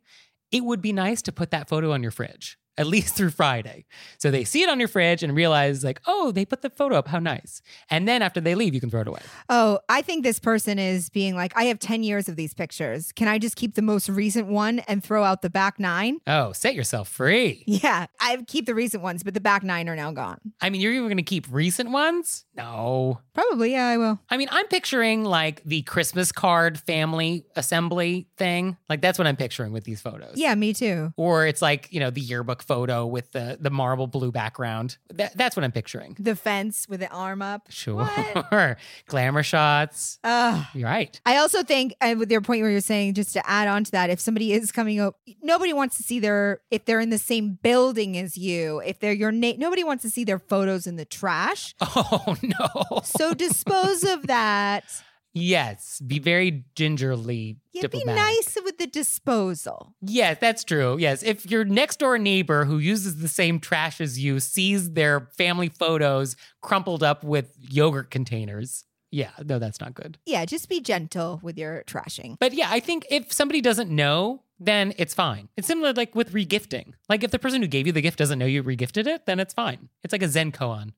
it 0.51 0.63
would 0.63 0.81
be 0.81 0.93
nice 0.93 1.21
to 1.23 1.31
put 1.31 1.51
that 1.51 1.69
photo 1.69 1.91
on 1.91 2.01
your 2.01 2.11
fridge. 2.11 2.57
At 2.77 2.87
least 2.87 3.15
through 3.15 3.31
Friday. 3.31 3.85
So 4.19 4.31
they 4.31 4.45
see 4.45 4.63
it 4.63 4.69
on 4.69 4.79
your 4.79 4.87
fridge 4.87 5.21
and 5.21 5.35
realize, 5.35 5.83
like, 5.83 5.99
oh, 6.07 6.31
they 6.31 6.45
put 6.45 6.61
the 6.61 6.69
photo 6.69 6.95
up. 6.95 7.09
How 7.09 7.19
nice. 7.19 7.61
And 7.89 8.07
then 8.07 8.21
after 8.21 8.39
they 8.39 8.55
leave, 8.55 8.73
you 8.73 8.79
can 8.79 8.89
throw 8.89 9.01
it 9.01 9.07
away. 9.07 9.19
Oh, 9.49 9.79
I 9.89 10.01
think 10.01 10.23
this 10.23 10.39
person 10.39 10.79
is 10.79 11.09
being 11.09 11.35
like, 11.35 11.51
I 11.57 11.65
have 11.65 11.79
10 11.79 12.03
years 12.03 12.29
of 12.29 12.37
these 12.37 12.53
pictures. 12.53 13.11
Can 13.11 13.27
I 13.27 13.37
just 13.37 13.57
keep 13.57 13.75
the 13.75 13.81
most 13.81 14.07
recent 14.07 14.47
one 14.47 14.79
and 14.79 15.03
throw 15.03 15.25
out 15.25 15.41
the 15.41 15.49
back 15.49 15.77
nine? 15.77 16.19
Oh, 16.25 16.53
set 16.53 16.73
yourself 16.73 17.09
free. 17.09 17.65
Yeah, 17.67 18.05
I 18.21 18.37
keep 18.47 18.65
the 18.65 18.75
recent 18.75 19.03
ones, 19.03 19.23
but 19.23 19.33
the 19.33 19.41
back 19.41 19.61
nine 19.61 19.89
are 19.89 19.95
now 19.95 20.13
gone. 20.13 20.39
I 20.61 20.69
mean, 20.69 20.79
you're 20.79 20.93
even 20.93 21.07
going 21.07 21.17
to 21.17 21.23
keep 21.23 21.47
recent 21.51 21.91
ones? 21.91 22.45
No. 22.55 23.19
Probably, 23.33 23.73
yeah, 23.73 23.87
I 23.87 23.97
will. 23.97 24.19
I 24.29 24.37
mean, 24.37 24.47
I'm 24.51 24.67
picturing 24.67 25.25
like 25.25 25.63
the 25.65 25.81
Christmas 25.81 26.31
card 26.31 26.79
family 26.79 27.45
assembly 27.57 28.27
thing. 28.37 28.77
Like 28.87 29.01
that's 29.01 29.17
what 29.17 29.27
I'm 29.27 29.35
picturing 29.35 29.73
with 29.73 29.83
these 29.83 29.99
photos. 29.99 30.33
Yeah, 30.35 30.55
me 30.55 30.73
too. 30.73 31.13
Or 31.17 31.45
it's 31.45 31.61
like, 31.61 31.91
you 31.91 31.99
know, 31.99 32.09
the 32.09 32.21
yearbook 32.21 32.63
photo 32.69 33.03
with 33.07 33.31
the 33.31 33.57
the 33.59 33.71
marble 33.71 34.05
blue 34.05 34.31
background. 34.31 34.97
That, 35.11 35.35
that's 35.35 35.55
what 35.55 35.63
I'm 35.63 35.71
picturing. 35.71 36.15
The 36.19 36.35
fence 36.35 36.85
with 36.87 36.99
the 36.99 37.09
arm 37.09 37.41
up. 37.41 37.63
Sure. 37.69 37.95
What? 37.95 38.77
Glamour 39.07 39.41
shots. 39.41 40.19
Ugh. 40.23 40.63
You're 40.75 40.87
right. 40.87 41.19
I 41.25 41.37
also 41.37 41.63
think, 41.63 41.95
and 41.99 42.19
with 42.19 42.29
your 42.31 42.41
point 42.41 42.61
where 42.61 42.69
you're 42.69 42.79
saying, 42.79 43.15
just 43.15 43.33
to 43.33 43.49
add 43.49 43.67
on 43.67 43.85
to 43.85 43.91
that, 43.91 44.11
if 44.11 44.19
somebody 44.19 44.53
is 44.53 44.71
coming 44.71 44.99
up, 44.99 45.15
nobody 45.41 45.73
wants 45.73 45.97
to 45.97 46.03
see 46.03 46.19
their, 46.19 46.61
if 46.69 46.85
they're 46.85 46.99
in 46.99 47.09
the 47.09 47.17
same 47.17 47.57
building 47.63 48.15
as 48.19 48.37
you, 48.37 48.81
if 48.85 48.99
they're 48.99 49.13
your 49.13 49.31
name, 49.31 49.57
nobody 49.57 49.83
wants 49.83 50.03
to 50.03 50.11
see 50.11 50.23
their 50.23 50.37
photos 50.39 50.85
in 50.85 50.95
the 50.95 51.05
trash. 51.05 51.75
Oh, 52.11 52.35
no. 52.43 53.01
So 53.03 53.33
dispose 53.33 54.03
of 54.03 54.27
that. 54.27 54.85
Yes. 55.39 56.01
Be 56.05 56.19
very 56.19 56.65
gingerly 56.75 57.57
Yeah, 57.73 57.83
be 57.83 57.87
diplomatic. 57.99 58.21
nice 58.23 58.57
with 58.63 58.77
the 58.77 58.87
disposal. 58.87 59.93
Yes, 60.01 60.37
that's 60.39 60.63
true. 60.63 60.97
Yes. 60.99 61.23
If 61.23 61.49
your 61.49 61.65
next 61.65 61.99
door 61.99 62.17
neighbor 62.17 62.65
who 62.65 62.77
uses 62.77 63.17
the 63.17 63.27
same 63.27 63.59
trash 63.59 63.99
as 64.01 64.19
you 64.19 64.39
sees 64.39 64.91
their 64.91 65.29
family 65.37 65.69
photos 65.69 66.35
crumpled 66.61 67.03
up 67.03 67.23
with 67.23 67.55
yogurt 67.59 68.09
containers, 68.11 68.85
yeah, 69.11 69.31
no, 69.43 69.57
that's 69.59 69.79
not 69.81 69.93
good. 69.95 70.17
Yeah, 70.25 70.45
just 70.45 70.69
be 70.69 70.81
gentle 70.81 71.39
with 71.41 71.57
your 71.57 71.83
trashing. 71.87 72.37
But 72.39 72.53
yeah, 72.53 72.67
I 72.69 72.79
think 72.79 73.05
if 73.09 73.33
somebody 73.33 73.59
doesn't 73.61 73.89
know, 73.89 74.43
then 74.59 74.93
it's 74.97 75.13
fine. 75.13 75.49
It's 75.57 75.67
similar 75.67 75.93
like 75.93 76.13
with 76.13 76.33
regifting. 76.33 76.93
Like 77.07 77.23
if 77.23 77.31
the 77.31 77.39
person 77.39 77.61
who 77.61 77.67
gave 77.67 77.87
you 77.87 77.93
the 77.93 78.01
gift 78.01 78.19
doesn't 78.19 78.37
know 78.37 78.45
you 78.45 78.63
regifted 78.63 79.07
it, 79.07 79.25
then 79.25 79.39
it's 79.39 79.53
fine. 79.53 79.89
It's 80.03 80.11
like 80.11 80.21
a 80.21 80.27
Zen 80.27 80.51
koan. 80.51 80.91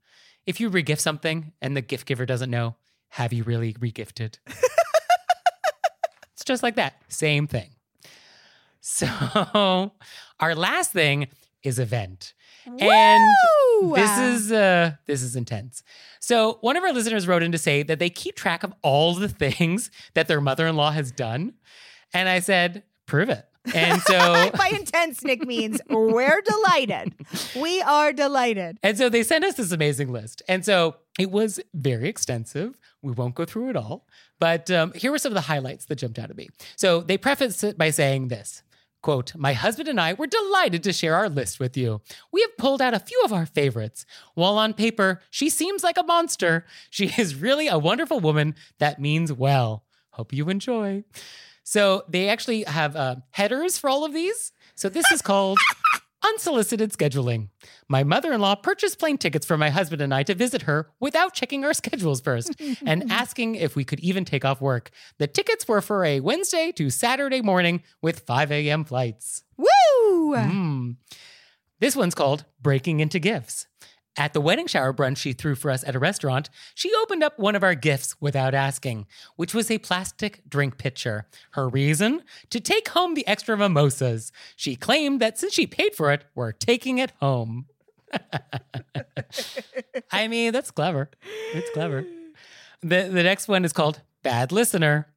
If 0.46 0.60
you 0.60 0.70
regift 0.72 1.00
something 1.00 1.54
and 1.62 1.78
the 1.78 1.82
gift 1.82 2.08
giver 2.08 2.26
doesn't 2.26 2.50
know, 2.50 2.76
have 3.12 3.34
you 3.34 3.44
really 3.44 3.74
regifted? 3.74 4.38
it's 4.48 6.46
just 6.46 6.64
like 6.64 6.76
that. 6.76 6.96
Same 7.10 7.46
thing. 7.46 7.70
So 8.80 9.08
our 10.40 10.56
last 10.56 10.92
thing 10.92 11.28
is 11.64 11.78
event. 11.78 12.34
And 12.80 13.36
Woo! 13.82 13.96
this 13.96 14.18
is 14.18 14.52
uh 14.52 14.94
this 15.08 15.22
is 15.22 15.36
intense. 15.36 15.84
So 16.20 16.58
one 16.62 16.78
of 16.78 16.84
our 16.84 16.94
listeners 16.94 17.28
wrote 17.28 17.44
in 17.44 17.52
to 17.52 17.58
say 17.58 17.84
that 17.84 18.00
they 18.00 18.10
keep 18.10 18.36
track 18.36 18.64
of 18.64 18.74
all 18.82 19.14
the 19.16 19.28
things 19.28 19.92
that 20.14 20.28
their 20.28 20.42
mother-in-law 20.42 20.92
has 20.92 21.12
done. 21.12 21.54
And 22.14 22.30
I 22.30 22.40
said, 22.40 22.84
prove 23.08 23.30
it. 23.30 23.46
And 23.76 24.02
so 24.02 24.52
by 24.56 24.72
intense, 24.74 25.24
Nick 25.24 25.46
means 25.46 25.82
we're 25.90 26.42
delighted. 26.42 27.14
We 27.56 27.82
are 27.82 28.12
delighted. 28.12 28.80
and 28.82 28.98
so 28.98 29.08
they 29.10 29.22
sent 29.24 29.44
us 29.44 29.56
this 29.56 29.72
amazing 29.72 30.12
list. 30.12 30.42
And 30.48 30.66
so 30.66 30.96
it 31.20 31.30
was 31.30 31.60
very 31.74 32.10
extensive. 32.10 32.78
We 33.02 33.12
won't 33.14 33.36
go 33.36 33.46
through 33.46 33.70
it 33.70 33.76
all, 33.76 34.06
but 34.40 34.70
um, 34.70 34.94
here 34.94 35.12
were 35.12 35.18
some 35.18 35.32
of 35.32 35.36
the 35.36 35.42
highlights 35.42 35.86
that 35.86 35.96
jumped 35.96 36.20
out 36.20 36.30
at 36.30 36.38
me. 36.38 36.50
So 36.76 37.02
they 37.02 37.18
preface 37.18 37.64
it 37.64 37.78
by 37.78 37.90
saying 37.90 38.28
this. 38.28 38.64
Quote, 39.02 39.36
my 39.36 39.54
husband 39.54 39.90
and 39.90 40.00
I 40.00 40.14
were 40.14 40.28
delighted 40.28 40.84
to 40.84 40.94
share 40.94 41.16
our 41.16 41.28
list 41.28 41.60
with 41.60 41.76
you. 41.76 42.02
We 42.32 42.42
have 42.42 42.56
pulled 42.58 42.84
out 42.84 42.94
a 42.94 43.00
few 43.00 43.20
of 43.26 43.34
our 43.34 43.48
favorites. 43.48 44.06
While 44.36 44.60
on 44.60 44.76
paper, 44.76 45.22
she 45.32 45.50
seems 45.50 45.84
like 45.84 45.98
a 45.98 46.04
monster, 46.04 46.66
she 46.92 47.08
is 47.18 47.34
really 47.34 47.68
a 47.68 47.80
wonderful 47.80 48.20
woman 48.20 48.54
that 48.78 49.02
means 49.02 49.34
well. 49.34 49.84
Hope 50.12 50.32
you 50.32 50.50
enjoy. 50.50 51.04
So 51.64 52.04
they 52.08 52.30
actually 52.30 52.64
have 52.64 52.96
uh, 52.96 53.16
headers 53.32 53.80
for 53.80 53.90
all 53.90 54.06
of 54.06 54.14
these. 54.14 54.52
So 54.76 54.88
this 54.88 55.10
is 55.12 55.24
called 55.24 55.58
unsolicited 56.24 56.92
scheduling. 56.92 57.50
My 57.88 58.04
mother 58.04 58.32
in 58.34 58.42
law 58.42 58.56
purchased 58.56 59.00
plane 59.00 59.18
tickets 59.18 59.46
for 59.46 59.58
my 59.58 59.70
husband 59.70 60.02
and 60.02 60.14
I 60.14 60.24
to 60.24 60.36
visit 60.36 60.64
her 60.64 60.90
without 61.00 61.34
checking 61.34 61.66
our 61.66 61.74
schedules 61.82 62.22
first 62.22 62.54
and 62.86 63.12
asking 63.12 63.56
if 63.56 63.76
we 63.76 63.84
could 63.84 64.00
even 64.00 64.26
take 64.26 64.46
off 64.46 64.62
work. 64.62 64.92
The 65.18 65.28
tickets 65.28 65.68
were 65.68 65.82
for 65.82 66.06
a 66.06 66.20
Wednesday 66.20 66.72
to 66.74 66.90
Saturday 66.90 67.42
morning 67.42 67.84
with 68.02 68.22
5 68.22 68.52
a.m. 68.52 68.84
flights. 68.84 69.44
Woo! 69.58 70.36
Mm. 70.36 70.96
This 71.80 71.96
one's 71.96 72.16
called 72.16 72.46
Breaking 72.62 73.00
into 73.00 73.20
Gifts. 73.20 73.68
At 74.18 74.34
the 74.34 74.42
wedding 74.42 74.68
shower 74.68 74.94
brunch 74.94 75.18
she 75.18 75.32
threw 75.32 75.56
for 75.56 75.72
us 75.72 75.86
at 75.86 75.96
a 75.96 76.00
restaurant, 76.00 76.50
she 76.76 76.92
opened 77.02 77.24
up 77.24 77.40
one 77.40 77.56
of 77.56 77.64
our 77.64 77.76
gifts 77.76 78.16
without 78.20 78.54
asking, 78.54 79.06
which 79.38 79.54
was 79.54 79.72
a 79.72 79.78
plastic 79.78 80.42
drink 80.50 80.78
pitcher. 80.78 81.28
Her 81.52 81.70
reason? 81.70 82.24
To 82.50 82.60
take 82.60 82.90
home 82.90 83.14
the 83.14 83.26
extra 83.26 83.58
mimosas. 83.58 84.34
She 84.58 84.76
claimed 84.76 85.22
that 85.22 85.40
since 85.40 85.54
she 85.54 85.66
paid 85.66 85.96
for 85.96 86.12
it, 86.12 86.26
we're 86.36 86.52
taking 86.52 86.98
it 86.98 87.14
home. 87.22 87.68
I 90.12 90.28
mean, 90.28 90.52
that's 90.52 90.72
clever. 90.72 91.10
It's 91.54 91.70
clever. 91.72 92.06
The, 92.82 93.10
the 93.12 93.24
next 93.24 93.48
one 93.48 93.64
is 93.64 93.72
called 93.72 94.02
Bad 94.24 94.52
Listener. 94.52 95.08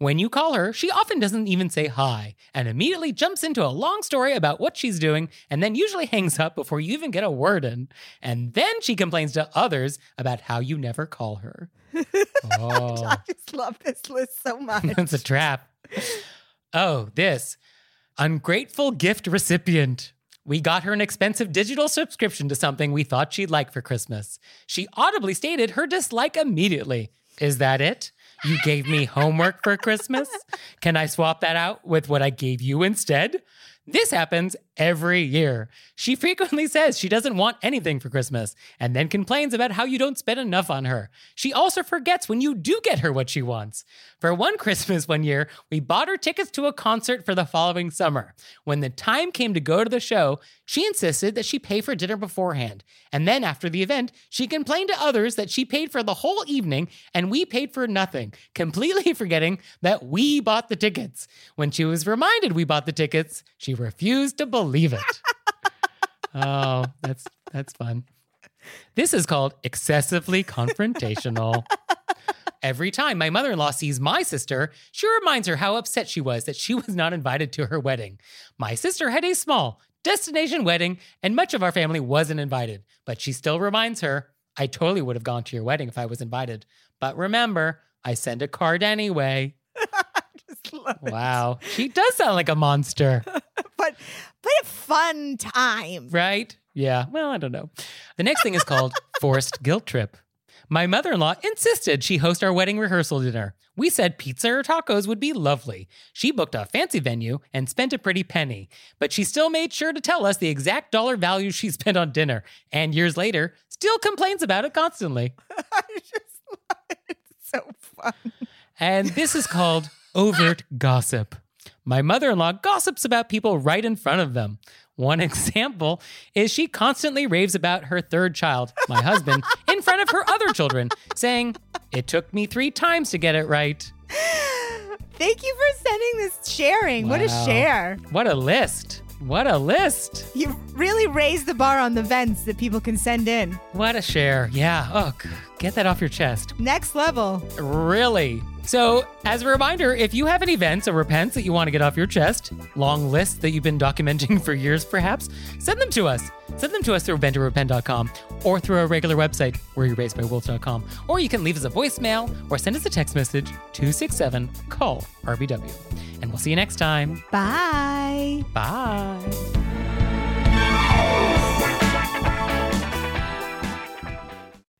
When 0.00 0.18
you 0.18 0.30
call 0.30 0.54
her, 0.54 0.72
she 0.72 0.90
often 0.90 1.18
doesn't 1.20 1.46
even 1.46 1.68
say 1.68 1.86
hi 1.88 2.34
and 2.54 2.66
immediately 2.66 3.12
jumps 3.12 3.44
into 3.44 3.62
a 3.62 3.68
long 3.68 4.00
story 4.00 4.32
about 4.32 4.58
what 4.58 4.74
she's 4.74 4.98
doing 4.98 5.28
and 5.50 5.62
then 5.62 5.74
usually 5.74 6.06
hangs 6.06 6.38
up 6.38 6.54
before 6.54 6.80
you 6.80 6.94
even 6.94 7.10
get 7.10 7.22
a 7.22 7.30
word 7.30 7.66
in. 7.66 7.90
And 8.22 8.54
then 8.54 8.80
she 8.80 8.96
complains 8.96 9.32
to 9.32 9.50
others 9.54 9.98
about 10.16 10.40
how 10.40 10.58
you 10.60 10.78
never 10.78 11.04
call 11.04 11.36
her. 11.36 11.68
Oh, 12.58 13.04
I 13.04 13.18
just 13.26 13.52
love 13.54 13.78
this 13.84 14.08
list 14.08 14.42
so 14.42 14.58
much. 14.60 14.84
that's 14.84 15.12
a 15.12 15.22
trap. 15.22 15.68
Oh, 16.72 17.10
this 17.14 17.58
ungrateful 18.16 18.92
gift 18.92 19.26
recipient. 19.26 20.14
We 20.46 20.62
got 20.62 20.84
her 20.84 20.94
an 20.94 21.02
expensive 21.02 21.52
digital 21.52 21.88
subscription 21.88 22.48
to 22.48 22.54
something 22.54 22.92
we 22.92 23.04
thought 23.04 23.34
she'd 23.34 23.50
like 23.50 23.70
for 23.70 23.82
Christmas. 23.82 24.38
She 24.66 24.88
audibly 24.94 25.34
stated 25.34 25.72
her 25.72 25.86
dislike 25.86 26.38
immediately. 26.38 27.10
Is 27.38 27.58
that 27.58 27.82
it? 27.82 28.12
You 28.44 28.58
gave 28.62 28.86
me 28.86 29.04
homework 29.04 29.62
for 29.62 29.76
Christmas? 29.76 30.28
Can 30.80 30.96
I 30.96 31.06
swap 31.06 31.40
that 31.42 31.56
out 31.56 31.86
with 31.86 32.08
what 32.08 32.22
I 32.22 32.30
gave 32.30 32.62
you 32.62 32.82
instead? 32.82 33.42
This 33.92 34.10
happens 34.10 34.54
every 34.76 35.20
year. 35.20 35.68
She 35.96 36.14
frequently 36.14 36.66
says 36.66 36.98
she 36.98 37.08
doesn't 37.08 37.36
want 37.36 37.56
anything 37.62 37.98
for 38.00 38.08
Christmas 38.08 38.54
and 38.78 38.94
then 38.94 39.08
complains 39.08 39.52
about 39.52 39.72
how 39.72 39.84
you 39.84 39.98
don't 39.98 40.16
spend 40.16 40.38
enough 40.38 40.70
on 40.70 40.84
her. 40.84 41.10
She 41.34 41.52
also 41.52 41.82
forgets 41.82 42.28
when 42.28 42.40
you 42.40 42.54
do 42.54 42.80
get 42.82 43.00
her 43.00 43.12
what 43.12 43.28
she 43.28 43.42
wants. 43.42 43.84
For 44.20 44.32
one 44.32 44.56
Christmas 44.58 45.08
one 45.08 45.24
year, 45.24 45.48
we 45.70 45.80
bought 45.80 46.08
her 46.08 46.16
tickets 46.16 46.50
to 46.52 46.66
a 46.66 46.72
concert 46.72 47.26
for 47.26 47.34
the 47.34 47.44
following 47.44 47.90
summer. 47.90 48.34
When 48.64 48.80
the 48.80 48.90
time 48.90 49.32
came 49.32 49.54
to 49.54 49.60
go 49.60 49.82
to 49.82 49.90
the 49.90 50.00
show, 50.00 50.40
she 50.64 50.86
insisted 50.86 51.34
that 51.34 51.44
she 51.44 51.58
pay 51.58 51.80
for 51.80 51.94
dinner 51.94 52.16
beforehand. 52.16 52.84
And 53.12 53.26
then 53.26 53.42
after 53.42 53.68
the 53.68 53.82
event, 53.82 54.12
she 54.28 54.46
complained 54.46 54.88
to 54.90 55.02
others 55.02 55.34
that 55.34 55.50
she 55.50 55.64
paid 55.64 55.90
for 55.90 56.02
the 56.02 56.14
whole 56.14 56.44
evening 56.46 56.88
and 57.12 57.30
we 57.30 57.44
paid 57.44 57.74
for 57.74 57.88
nothing, 57.88 58.32
completely 58.54 59.12
forgetting 59.14 59.58
that 59.82 60.06
we 60.06 60.40
bought 60.40 60.68
the 60.68 60.76
tickets. 60.76 61.26
When 61.56 61.70
she 61.70 61.84
was 61.84 62.06
reminded 62.06 62.52
we 62.52 62.64
bought 62.64 62.86
the 62.86 62.92
tickets, 62.92 63.42
she 63.58 63.74
refused 63.80 64.38
to 64.38 64.46
believe 64.46 64.92
it. 64.92 65.22
oh, 66.34 66.84
that's 67.02 67.26
that's 67.52 67.72
fun. 67.72 68.04
This 68.94 69.14
is 69.14 69.26
called 69.26 69.54
excessively 69.64 70.44
confrontational. 70.44 71.64
Every 72.62 72.90
time 72.90 73.16
my 73.16 73.30
mother 73.30 73.52
in 73.52 73.58
law 73.58 73.70
sees 73.70 73.98
my 73.98 74.22
sister, 74.22 74.70
she 74.92 75.08
reminds 75.20 75.48
her 75.48 75.56
how 75.56 75.76
upset 75.76 76.08
she 76.08 76.20
was 76.20 76.44
that 76.44 76.56
she 76.56 76.74
was 76.74 76.94
not 76.94 77.14
invited 77.14 77.52
to 77.54 77.66
her 77.66 77.80
wedding. 77.80 78.20
My 78.58 78.74
sister 78.74 79.08
had 79.08 79.24
a 79.24 79.34
small, 79.34 79.80
destination 80.04 80.64
wedding, 80.64 80.98
and 81.22 81.34
much 81.34 81.54
of 81.54 81.62
our 81.62 81.72
family 81.72 82.00
wasn't 82.00 82.38
invited. 82.38 82.84
But 83.06 83.20
she 83.20 83.32
still 83.32 83.58
reminds 83.58 84.02
her, 84.02 84.28
I 84.58 84.66
totally 84.66 85.00
would 85.00 85.16
have 85.16 85.22
gone 85.24 85.42
to 85.44 85.56
your 85.56 85.64
wedding 85.64 85.88
if 85.88 85.96
I 85.96 86.04
was 86.04 86.20
invited. 86.20 86.66
But 87.00 87.16
remember, 87.16 87.80
I 88.04 88.12
send 88.12 88.42
a 88.42 88.48
card 88.48 88.82
anyway. 88.82 89.54
Just 90.48 90.72
love 90.74 90.98
it. 91.02 91.12
Wow. 91.12 91.60
She 91.62 91.88
does 91.88 92.14
sound 92.16 92.34
like 92.34 92.50
a 92.50 92.54
monster, 92.54 93.24
But 94.42 94.52
a 94.62 94.66
fun 94.66 95.36
time. 95.36 96.08
right? 96.10 96.56
Yeah. 96.74 97.06
Well, 97.10 97.30
I 97.30 97.38
don't 97.38 97.52
know. 97.52 97.70
The 98.16 98.22
next 98.22 98.42
thing 98.42 98.54
is 98.54 98.64
called 98.64 98.94
Forced 99.20 99.62
Guilt 99.62 99.86
Trip. 99.86 100.16
My 100.68 100.86
mother 100.86 101.12
in 101.12 101.20
law 101.20 101.34
insisted 101.42 102.04
she 102.04 102.18
host 102.18 102.44
our 102.44 102.52
wedding 102.52 102.78
rehearsal 102.78 103.20
dinner. 103.20 103.54
We 103.76 103.90
said 103.90 104.18
pizza 104.18 104.50
or 104.52 104.62
tacos 104.62 105.06
would 105.08 105.18
be 105.18 105.32
lovely. 105.32 105.88
She 106.12 106.30
booked 106.30 106.54
a 106.54 106.66
fancy 106.66 107.00
venue 107.00 107.38
and 107.52 107.68
spent 107.68 107.92
a 107.92 107.98
pretty 107.98 108.22
penny, 108.22 108.68
but 108.98 109.12
she 109.12 109.24
still 109.24 109.50
made 109.50 109.72
sure 109.72 109.92
to 109.92 110.00
tell 110.00 110.24
us 110.26 110.36
the 110.36 110.48
exact 110.48 110.92
dollar 110.92 111.16
value 111.16 111.50
she 111.50 111.70
spent 111.70 111.96
on 111.96 112.12
dinner, 112.12 112.44
and 112.72 112.94
years 112.94 113.16
later, 113.16 113.54
still 113.68 113.98
complains 113.98 114.42
about 114.42 114.64
it 114.64 114.74
constantly. 114.74 115.34
I 115.72 115.82
just 115.98 116.40
love 116.50 116.78
it. 116.90 116.98
It's 117.08 117.50
so 117.50 117.64
fun. 117.80 118.12
And 118.78 119.08
this 119.08 119.34
is 119.34 119.46
called 119.46 119.90
overt 120.14 120.62
gossip. 120.78 121.34
My 121.90 122.02
mother 122.02 122.30
in 122.30 122.38
law 122.38 122.52
gossips 122.52 123.04
about 123.04 123.28
people 123.28 123.58
right 123.58 123.84
in 123.84 123.96
front 123.96 124.20
of 124.20 124.32
them. 124.32 124.58
One 124.94 125.18
example 125.28 126.00
is 126.36 126.52
she 126.52 126.68
constantly 126.68 127.26
raves 127.26 127.56
about 127.56 127.86
her 127.86 128.00
third 128.00 128.36
child, 128.36 128.72
my 128.88 129.02
husband, 129.10 129.42
in 129.68 129.82
front 129.82 130.00
of 130.00 130.08
her 130.10 130.22
other 130.30 130.52
children, 130.52 130.90
saying, 131.16 131.56
It 131.90 132.06
took 132.06 132.32
me 132.32 132.46
three 132.46 132.70
times 132.70 133.10
to 133.10 133.18
get 133.18 133.34
it 133.34 133.48
right. 133.48 133.92
Thank 135.14 135.42
you 135.42 135.52
for 135.52 135.82
sending 135.82 136.12
this 136.18 136.48
sharing. 136.48 137.08
What 137.08 137.22
a 137.22 137.28
share. 137.28 137.98
What 138.12 138.28
a 138.28 138.34
list! 138.34 139.02
What 139.18 139.48
a 139.48 139.58
list! 139.58 140.26
You 140.36 140.56
really 140.74 141.08
raised 141.08 141.46
the 141.46 141.54
bar 141.54 141.80
on 141.80 141.94
the 141.96 142.04
vents 142.04 142.44
that 142.44 142.56
people 142.56 142.80
can 142.80 142.96
send 142.96 143.26
in. 143.26 143.54
What 143.72 143.96
a 143.96 144.00
share. 144.00 144.48
Yeah. 144.52 144.88
Oh, 144.94 145.12
get 145.58 145.74
that 145.74 145.86
off 145.86 146.00
your 146.00 146.08
chest. 146.08 146.58
Next 146.60 146.94
level. 146.94 147.38
Really? 147.58 148.42
So, 148.62 149.06
as 149.24 149.42
a 149.42 149.46
reminder, 149.46 149.94
if 149.94 150.14
you 150.14 150.26
have 150.26 150.42
any 150.42 150.52
events 150.52 150.86
or 150.86 150.92
repents 150.92 151.34
that 151.34 151.42
you 151.42 151.52
want 151.52 151.66
to 151.68 151.70
get 151.70 151.82
off 151.82 151.96
your 151.96 152.06
chest, 152.06 152.52
long 152.76 153.10
lists 153.10 153.36
that 153.36 153.50
you've 153.50 153.64
been 153.64 153.78
documenting 153.78 154.40
for 154.44 154.52
years 154.52 154.84
perhaps, 154.84 155.28
send 155.58 155.80
them 155.80 155.90
to 155.90 156.06
us. 156.06 156.30
Send 156.56 156.74
them 156.74 156.82
to 156.82 156.94
us 156.94 157.04
through 157.04 157.18
ventorepent.com 157.18 158.10
or 158.44 158.60
through 158.60 158.78
our 158.78 158.86
regular 158.86 159.16
website, 159.16 159.58
wereyouraisedbywolves.com. 159.74 160.84
Or 161.08 161.20
you 161.20 161.28
can 161.28 161.44
leave 161.44 161.56
us 161.56 161.64
a 161.64 161.70
voicemail 161.70 162.34
or 162.50 162.58
send 162.58 162.76
us 162.76 162.86
a 162.86 162.90
text 162.90 163.14
message 163.14 163.46
267 163.72 164.48
call 164.68 165.04
RBW. 165.24 165.72
And 166.22 166.30
we'll 166.30 166.38
see 166.38 166.50
you 166.50 166.56
next 166.56 166.76
time. 166.76 167.22
Bye. 167.30 168.44
Bye. 168.52 169.70